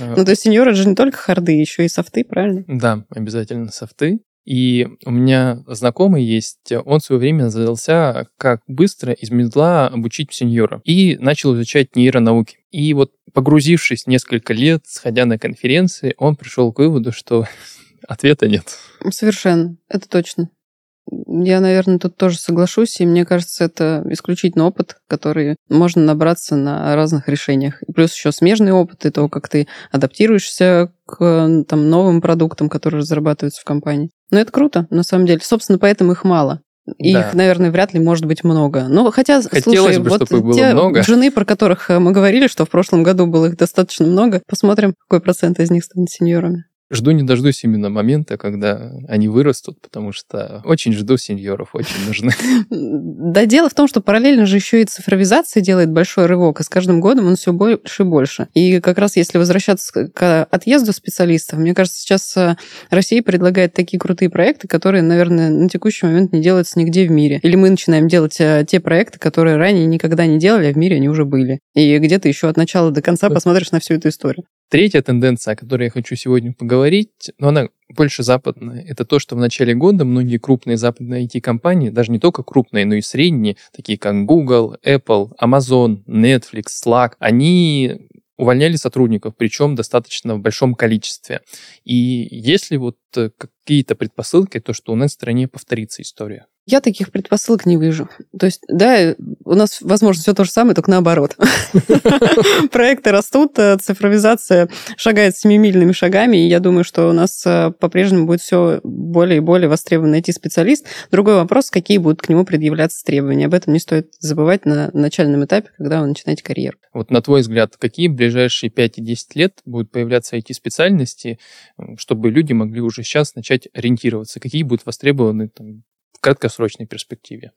А... 0.00 0.14
Ну, 0.16 0.24
то 0.24 0.30
есть 0.30 0.42
сеньор 0.42 0.68
это 0.68 0.76
же 0.76 0.88
не 0.88 0.94
только 0.94 1.18
харды, 1.18 1.50
еще 1.50 1.84
и 1.84 1.88
софты, 1.88 2.22
правильно? 2.22 2.62
Да, 2.68 3.02
обязательно 3.10 3.72
софты. 3.72 4.20
И 4.46 4.86
у 5.04 5.10
меня 5.10 5.64
знакомый 5.66 6.24
есть, 6.24 6.72
он 6.84 7.00
в 7.00 7.04
свое 7.04 7.18
время 7.18 7.48
задался, 7.48 8.28
как 8.38 8.62
быстро 8.68 9.12
из 9.12 9.30
медла 9.30 9.88
обучить 9.88 10.32
сеньора. 10.32 10.80
И 10.84 11.16
начал 11.18 11.54
изучать 11.54 11.96
нейронауки. 11.96 12.58
И 12.70 12.94
вот 12.94 13.10
погрузившись 13.32 14.06
несколько 14.06 14.54
лет, 14.54 14.84
сходя 14.86 15.26
на 15.26 15.38
конференции, 15.38 16.14
он 16.16 16.36
пришел 16.36 16.72
к 16.72 16.78
выводу, 16.78 17.10
что 17.10 17.46
ответа 18.08 18.48
нет. 18.48 18.78
Совершенно, 19.10 19.76
это 19.88 20.08
точно. 20.08 20.48
Я, 21.08 21.60
наверное, 21.60 21.98
тут 21.98 22.16
тоже 22.16 22.38
соглашусь, 22.38 23.00
и 23.00 23.06
мне 23.06 23.24
кажется, 23.24 23.64
это 23.64 24.02
исключительно 24.10 24.66
опыт, 24.66 24.96
который 25.06 25.56
можно 25.68 26.02
набраться 26.02 26.56
на 26.56 26.94
разных 26.96 27.28
решениях. 27.28 27.82
И 27.82 27.92
плюс 27.92 28.14
еще 28.14 28.32
смежный 28.32 28.72
опыт 28.72 29.06
и 29.06 29.10
то, 29.10 29.28
как 29.28 29.48
ты 29.48 29.68
адаптируешься 29.92 30.92
к 31.06 31.64
там, 31.68 31.90
новым 31.90 32.20
продуктам, 32.20 32.68
которые 32.68 33.00
разрабатываются 33.00 33.60
в 33.60 33.64
компании. 33.64 34.10
Но 34.30 34.40
это 34.40 34.50
круто, 34.50 34.86
на 34.90 35.04
самом 35.04 35.26
деле. 35.26 35.40
Собственно, 35.42 35.78
поэтому 35.78 36.12
их 36.12 36.24
мало. 36.24 36.60
И 36.98 37.12
да. 37.12 37.20
их, 37.20 37.34
наверное, 37.34 37.70
вряд 37.70 37.94
ли 37.94 38.00
может 38.00 38.26
быть 38.26 38.44
много. 38.44 38.86
Но 38.88 39.10
хотя, 39.10 39.42
Хотелось 39.42 39.78
слушай, 39.78 39.98
бы, 39.98 40.10
вот 40.10 40.26
чтобы 40.26 40.42
было 40.42 40.54
те 40.54 40.72
много. 40.72 41.02
жены, 41.02 41.30
про 41.32 41.44
которых 41.44 41.88
мы 41.88 42.12
говорили, 42.12 42.46
что 42.46 42.64
в 42.64 42.70
прошлом 42.70 43.02
году 43.02 43.26
было 43.26 43.46
их 43.46 43.56
достаточно 43.56 44.06
много, 44.06 44.40
посмотрим, 44.48 44.94
какой 45.08 45.20
процент 45.20 45.58
из 45.58 45.70
них 45.70 45.84
станет 45.84 46.10
сеньорами. 46.10 46.64
Жду 46.90 47.10
не 47.10 47.24
дождусь 47.24 47.64
именно 47.64 47.90
момента, 47.90 48.36
когда 48.36 48.92
они 49.08 49.26
вырастут, 49.28 49.80
потому 49.80 50.12
что 50.12 50.62
очень 50.64 50.92
жду 50.92 51.16
сеньоров, 51.16 51.70
очень 51.74 52.06
нужны. 52.06 52.32
Да, 53.26 53.44
дело 53.44 53.68
в 53.68 53.74
том, 53.74 53.88
что 53.88 54.00
параллельно 54.00 54.46
же 54.46 54.56
еще 54.56 54.82
и 54.82 54.84
цифровизация 54.84 55.60
делает 55.62 55.90
большой 55.90 56.26
рывок, 56.26 56.60
и 56.60 56.62
с 56.62 56.68
каждым 56.68 57.00
годом 57.00 57.26
он 57.26 57.36
все 57.36 57.52
больше 57.52 58.02
и 58.02 58.06
больше. 58.06 58.48
И 58.54 58.80
как 58.80 58.98
раз 58.98 59.16
если 59.16 59.38
возвращаться 59.38 60.08
к 60.08 60.44
отъезду 60.44 60.92
специалистов, 60.92 61.58
мне 61.58 61.74
кажется, 61.74 62.00
сейчас 62.00 62.36
э, 62.36 62.56
Россия 62.90 63.22
предлагает 63.22 63.74
такие 63.74 63.98
крутые 63.98 64.30
проекты, 64.30 64.68
которые, 64.68 65.02
наверное, 65.02 65.50
на 65.50 65.68
текущий 65.68 66.06
момент 66.06 66.32
не 66.32 66.40
делаются 66.40 66.78
нигде 66.78 67.06
в 67.06 67.10
мире. 67.10 67.40
Или 67.42 67.56
мы 67.56 67.70
начинаем 67.70 68.06
делать 68.06 68.40
э, 68.40 68.64
те 68.66 68.80
проекты, 68.80 69.18
которые 69.18 69.56
ранее 69.56 69.86
никогда 69.86 70.26
не 70.26 70.38
делали, 70.38 70.66
а 70.70 70.72
в 70.72 70.76
мире 70.76 70.96
они 70.96 71.08
уже 71.08 71.24
были. 71.24 71.60
И 71.74 71.98
где-то 71.98 72.28
еще 72.28 72.48
от 72.48 72.56
начала 72.56 72.90
до 72.90 73.02
конца 73.02 73.28
посмотришь 73.28 73.72
на 73.72 73.80
всю 73.80 73.94
эту 73.94 74.08
историю. 74.08 74.44
Третья 74.68 75.00
тенденция, 75.00 75.54
о 75.54 75.56
которой 75.56 75.84
я 75.84 75.90
хочу 75.90 76.16
сегодня 76.16 76.52
поговорить, 76.52 77.30
но 77.38 77.48
она 77.48 77.68
больше 77.88 78.24
западная, 78.24 78.82
это 78.82 79.04
то, 79.04 79.20
что 79.20 79.36
в 79.36 79.38
начале 79.38 79.74
года 79.74 80.04
многие 80.04 80.38
крупные 80.38 80.76
западные 80.76 81.26
IT-компании, 81.26 81.90
даже 81.90 82.10
не 82.10 82.18
только 82.18 82.42
крупные, 82.42 82.84
но 82.84 82.96
и 82.96 83.00
средние, 83.00 83.56
такие 83.72 83.96
как 83.96 84.24
Google, 84.24 84.76
Apple, 84.84 85.30
Amazon, 85.40 86.02
Netflix, 86.06 86.64
Slack, 86.84 87.12
они 87.20 88.08
увольняли 88.36 88.74
сотрудников, 88.74 89.36
причем 89.36 89.76
достаточно 89.76 90.34
в 90.34 90.40
большом 90.40 90.74
количестве. 90.74 91.42
И 91.84 91.94
есть 91.94 92.70
ли 92.70 92.76
вот 92.76 92.98
э, 93.16 93.30
какие-то 93.30 93.94
предпосылки, 93.94 94.60
то, 94.60 94.72
что 94.72 94.92
у 94.92 94.96
нас 94.96 95.12
в 95.12 95.14
стране 95.14 95.48
повторится 95.48 96.02
история? 96.02 96.46
Я 96.68 96.80
таких 96.80 97.12
предпосылок 97.12 97.64
не 97.64 97.76
вижу. 97.76 98.08
То 98.36 98.46
есть, 98.46 98.62
да, 98.68 99.14
у 99.44 99.54
нас, 99.54 99.78
возможно, 99.82 100.20
все 100.20 100.34
то 100.34 100.42
же 100.42 100.50
самое, 100.50 100.74
только 100.74 100.90
наоборот. 100.90 101.36
Проекты 102.72 103.12
растут, 103.12 103.56
э, 103.56 103.76
цифровизация 103.80 104.68
шагает 104.96 105.36
семимильными 105.36 105.92
шагами, 105.92 106.36
и 106.36 106.48
я 106.48 106.58
думаю, 106.58 106.82
что 106.82 107.08
у 107.08 107.12
нас 107.12 107.40
э, 107.46 107.70
по-прежнему 107.78 108.26
будет 108.26 108.40
все 108.40 108.80
более 108.82 109.36
и 109.36 109.40
более 109.40 109.68
востребован 109.68 110.10
найти 110.10 110.32
специалист. 110.32 110.84
Другой 111.12 111.36
вопрос, 111.36 111.70
какие 111.70 111.98
будут 111.98 112.20
к 112.20 112.28
нему 112.28 112.44
предъявляться 112.44 113.04
требования. 113.04 113.46
Об 113.46 113.54
этом 113.54 113.72
не 113.72 113.78
стоит 113.78 114.08
забывать 114.18 114.66
на 114.66 114.90
начальном 114.92 115.44
этапе, 115.44 115.70
когда 115.78 116.00
вы 116.00 116.08
начинаете 116.08 116.42
карьеру. 116.42 116.78
Вот 116.92 117.12
на 117.12 117.22
твой 117.22 117.42
взгляд, 117.42 117.76
какие 117.76 118.08
в 118.08 118.14
ближайшие 118.14 118.70
5 118.70 118.98
и 118.98 119.02
10 119.02 119.36
лет 119.36 119.60
будут 119.64 119.92
появляться 119.92 120.36
IT-специальности, 120.36 121.38
чтобы 121.96 122.32
люди 122.32 122.52
могли 122.52 122.80
уже 122.80 123.04
сейчас 123.04 123.36
начать 123.36 123.68
ориентироваться? 123.72 124.40
Какие 124.40 124.64
будут 124.64 124.84
востребованы 124.84 125.48
там, 125.48 125.84
краткосрочной 126.20 126.86
перспективе? 126.86 127.52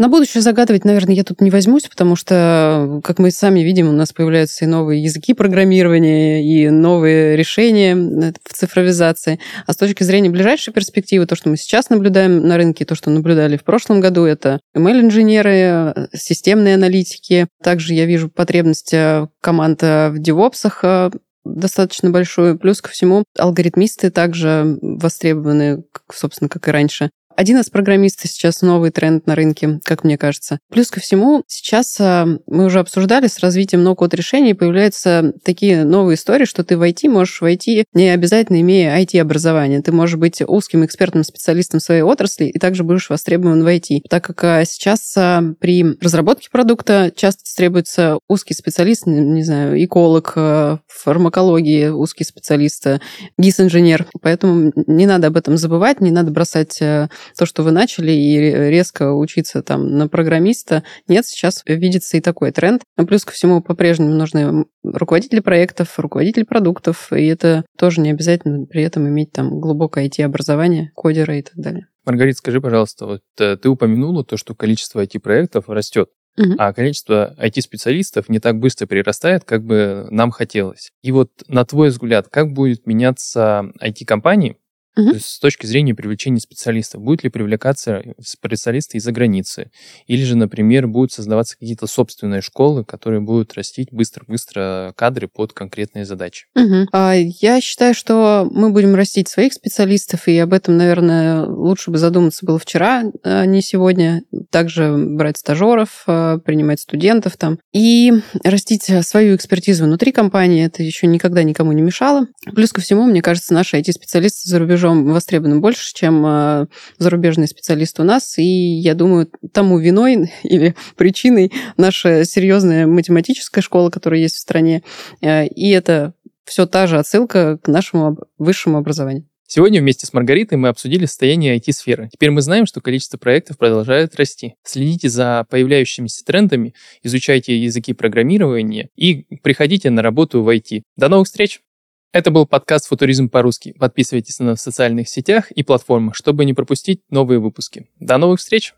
На 0.00 0.08
будущее 0.08 0.40
загадывать, 0.40 0.86
наверное, 0.86 1.14
я 1.14 1.24
тут 1.24 1.42
не 1.42 1.50
возьмусь, 1.50 1.82
потому 1.82 2.16
что, 2.16 3.02
как 3.04 3.18
мы 3.18 3.30
сами 3.30 3.60
видим, 3.60 3.86
у 3.86 3.92
нас 3.92 4.14
появляются 4.14 4.64
и 4.64 4.66
новые 4.66 5.02
языки 5.02 5.34
программирования, 5.34 6.42
и 6.42 6.70
новые 6.70 7.36
решения 7.36 7.94
в 7.94 8.52
цифровизации. 8.54 9.40
А 9.66 9.74
с 9.74 9.76
точки 9.76 10.02
зрения 10.02 10.30
ближайшей 10.30 10.72
перспективы, 10.72 11.26
то, 11.26 11.36
что 11.36 11.50
мы 11.50 11.58
сейчас 11.58 11.90
наблюдаем 11.90 12.48
на 12.48 12.56
рынке, 12.56 12.86
то, 12.86 12.94
что 12.94 13.10
наблюдали 13.10 13.58
в 13.58 13.62
прошлом 13.62 14.00
году, 14.00 14.24
это 14.24 14.58
ML-инженеры, 14.74 16.08
системные 16.14 16.76
аналитики. 16.76 17.48
Также 17.62 17.92
я 17.92 18.06
вижу 18.06 18.30
потребность 18.30 18.94
э, 18.94 19.26
команд 19.42 19.82
в 19.82 20.14
девопсах 20.16 20.80
э, 20.82 21.10
достаточно 21.44 22.08
большую. 22.08 22.58
Плюс 22.58 22.80
ко 22.80 22.88
всему 22.88 23.24
алгоритмисты 23.38 24.10
также 24.10 24.78
востребованы, 24.80 25.84
собственно, 26.10 26.48
как 26.48 26.68
и 26.68 26.70
раньше. 26.70 27.10
Один 27.36 27.58
из 27.58 27.70
программистов 27.70 28.30
сейчас 28.30 28.60
новый 28.60 28.90
тренд 28.90 29.26
на 29.26 29.34
рынке, 29.34 29.80
как 29.84 30.04
мне 30.04 30.18
кажется. 30.18 30.58
Плюс 30.68 30.90
ко 30.90 31.00
всему, 31.00 31.42
сейчас 31.46 31.96
а, 31.98 32.26
мы 32.46 32.66
уже 32.66 32.80
обсуждали, 32.80 33.28
с 33.28 33.38
развитием 33.38 33.82
ноу-код 33.82 34.12
решений 34.12 34.52
появляются 34.52 35.32
такие 35.42 35.84
новые 35.84 36.16
истории, 36.16 36.44
что 36.44 36.64
ты 36.64 36.76
в 36.76 36.82
IT 36.82 37.08
можешь 37.08 37.40
войти, 37.40 37.84
не 37.94 38.10
обязательно 38.10 38.60
имея 38.60 38.94
IT-образование. 39.00 39.80
Ты 39.80 39.90
можешь 39.90 40.16
быть 40.16 40.42
узким 40.46 40.84
экспертным 40.84 41.24
специалистом 41.24 41.80
своей 41.80 42.02
отрасли 42.02 42.46
и 42.46 42.58
также 42.58 42.84
будешь 42.84 43.08
востребован 43.08 43.64
в 43.64 43.66
IT. 43.66 44.00
Так 44.10 44.24
как 44.24 44.44
а, 44.44 44.64
сейчас 44.66 45.16
а, 45.16 45.42
при 45.60 45.96
разработке 46.00 46.50
продукта 46.50 47.10
часто 47.14 47.44
требуется 47.56 48.18
узкий 48.28 48.54
специалист, 48.54 49.06
не 49.06 49.44
знаю, 49.44 49.82
эколог, 49.82 50.36
фармакологии, 50.88 51.88
узкий 51.88 52.24
специалист, 52.24 52.86
гис-инженер. 53.38 54.06
Поэтому 54.20 54.72
не 54.86 55.06
надо 55.06 55.28
об 55.28 55.38
этом 55.38 55.56
забывать, 55.56 56.00
не 56.00 56.10
надо 56.10 56.30
бросать 56.30 56.78
то, 57.36 57.46
что 57.46 57.62
вы 57.62 57.70
начали, 57.70 58.12
и 58.12 58.38
резко 58.38 59.12
учиться 59.12 59.62
там 59.62 59.96
на 59.96 60.08
программиста. 60.08 60.84
Нет, 61.08 61.26
сейчас 61.26 61.62
видится 61.66 62.16
и 62.16 62.20
такой 62.20 62.52
тренд. 62.52 62.82
А 62.96 63.04
плюс 63.04 63.24
ко 63.24 63.32
всему 63.32 63.62
по-прежнему 63.62 64.14
нужны 64.14 64.64
руководители 64.82 65.40
проектов, 65.40 65.98
руководители 65.98 66.44
продуктов, 66.44 67.12
и 67.12 67.26
это 67.26 67.64
тоже 67.78 68.00
не 68.00 68.10
обязательно 68.10 68.66
при 68.66 68.82
этом 68.82 69.08
иметь 69.08 69.32
там 69.32 69.60
глубокое 69.60 70.08
IT-образование, 70.08 70.90
кодера 70.94 71.36
и 71.36 71.42
так 71.42 71.54
далее. 71.56 71.86
Маргарита, 72.04 72.38
скажи, 72.38 72.60
пожалуйста, 72.60 73.06
вот 73.06 73.20
э, 73.38 73.56
ты 73.56 73.68
упомянула 73.68 74.24
то, 74.24 74.36
что 74.36 74.54
количество 74.54 75.04
IT-проектов 75.04 75.68
растет. 75.68 76.08
Uh-huh. 76.38 76.54
а 76.58 76.72
количество 76.72 77.34
IT-специалистов 77.38 78.28
не 78.28 78.38
так 78.38 78.60
быстро 78.60 78.86
прирастает, 78.86 79.44
как 79.44 79.64
бы 79.64 80.06
нам 80.10 80.30
хотелось. 80.30 80.92
И 81.02 81.10
вот 81.10 81.30
на 81.48 81.64
твой 81.64 81.88
взгляд, 81.88 82.28
как 82.28 82.52
будет 82.52 82.86
меняться 82.86 83.64
IT-компании 83.82 84.56
Угу. 84.96 85.08
То 85.08 85.14
есть 85.14 85.26
с 85.26 85.38
точки 85.38 85.66
зрения 85.66 85.94
привлечения 85.94 86.40
специалистов, 86.40 87.02
будут 87.02 87.22
ли 87.24 87.30
привлекаться 87.30 88.02
специалисты 88.20 88.98
из-за 88.98 89.12
границы? 89.12 89.70
Или 90.06 90.24
же, 90.24 90.36
например, 90.36 90.88
будут 90.88 91.12
создаваться 91.12 91.56
какие-то 91.56 91.86
собственные 91.86 92.42
школы, 92.42 92.84
которые 92.84 93.20
будут 93.20 93.54
растить 93.54 93.88
быстро-быстро 93.92 94.92
кадры 94.96 95.28
под 95.28 95.52
конкретные 95.52 96.04
задачи? 96.04 96.46
Угу. 96.56 96.88
Я 96.92 97.60
считаю, 97.60 97.94
что 97.94 98.48
мы 98.50 98.70
будем 98.70 98.94
растить 98.94 99.28
своих 99.28 99.52
специалистов, 99.52 100.26
и 100.26 100.36
об 100.38 100.52
этом, 100.52 100.76
наверное, 100.76 101.44
лучше 101.46 101.90
бы 101.90 101.98
задуматься 101.98 102.44
было 102.44 102.58
вчера, 102.58 103.04
а 103.22 103.46
не 103.46 103.62
сегодня. 103.62 104.22
Также 104.50 104.96
брать 104.96 105.38
стажеров, 105.38 106.02
а, 106.06 106.38
принимать 106.38 106.80
студентов 106.80 107.36
там. 107.36 107.58
И 107.72 108.12
растить 108.42 108.90
свою 109.02 109.36
экспертизу 109.36 109.84
внутри 109.84 110.12
компании, 110.12 110.66
это 110.66 110.82
еще 110.82 111.06
никогда 111.06 111.42
никому 111.42 111.72
не 111.72 111.82
мешало. 111.82 112.26
Плюс 112.54 112.72
ко 112.72 112.80
всему, 112.80 113.04
мне 113.04 113.22
кажется, 113.22 113.54
наши 113.54 113.78
IT-специалисты 113.78 114.48
за 114.48 114.58
рубежом 114.58 114.79
востребованы 114.88 115.60
больше, 115.60 115.94
чем 115.94 116.24
а, 116.26 116.66
зарубежные 116.98 117.48
специалисты 117.48 118.02
у 118.02 118.04
нас. 118.04 118.38
И 118.38 118.42
я 118.42 118.94
думаю, 118.94 119.30
тому 119.52 119.78
виной 119.78 120.32
или 120.42 120.74
причиной 120.96 121.52
наша 121.76 122.24
серьезная 122.24 122.86
математическая 122.86 123.62
школа, 123.62 123.90
которая 123.90 124.20
есть 124.20 124.36
в 124.36 124.40
стране. 124.40 124.82
Э, 125.20 125.46
и 125.46 125.70
это 125.70 126.14
все 126.44 126.66
та 126.66 126.86
же 126.86 126.98
отсылка 126.98 127.58
к 127.58 127.68
нашему 127.68 128.18
высшему 128.38 128.78
образованию. 128.78 129.26
Сегодня 129.52 129.80
вместе 129.80 130.06
с 130.06 130.12
Маргаритой 130.12 130.58
мы 130.58 130.68
обсудили 130.68 131.06
состояние 131.06 131.58
IT-сферы. 131.58 132.08
Теперь 132.12 132.30
мы 132.30 132.40
знаем, 132.40 132.66
что 132.66 132.80
количество 132.80 133.18
проектов 133.18 133.58
продолжает 133.58 134.14
расти. 134.14 134.54
Следите 134.62 135.08
за 135.08 135.44
появляющимися 135.50 136.24
трендами, 136.24 136.72
изучайте 137.02 137.58
языки 137.58 137.92
программирования 137.92 138.90
и 138.94 139.24
приходите 139.42 139.90
на 139.90 140.02
работу 140.02 140.44
в 140.44 140.48
IT. 140.48 140.82
До 140.96 141.08
новых 141.08 141.26
встреч! 141.26 141.62
Это 142.12 142.32
был 142.32 142.44
подкаст 142.44 142.88
«Футуризм 142.88 143.28
по-русски». 143.28 143.72
Подписывайтесь 143.78 144.40
на 144.40 144.46
нас 144.46 144.58
в 144.58 144.62
социальных 144.62 145.08
сетях 145.08 145.52
и 145.52 145.62
платформах, 145.62 146.16
чтобы 146.16 146.44
не 146.44 146.54
пропустить 146.54 147.02
новые 147.08 147.38
выпуски. 147.38 147.88
До 148.00 148.18
новых 148.18 148.40
встреч! 148.40 148.74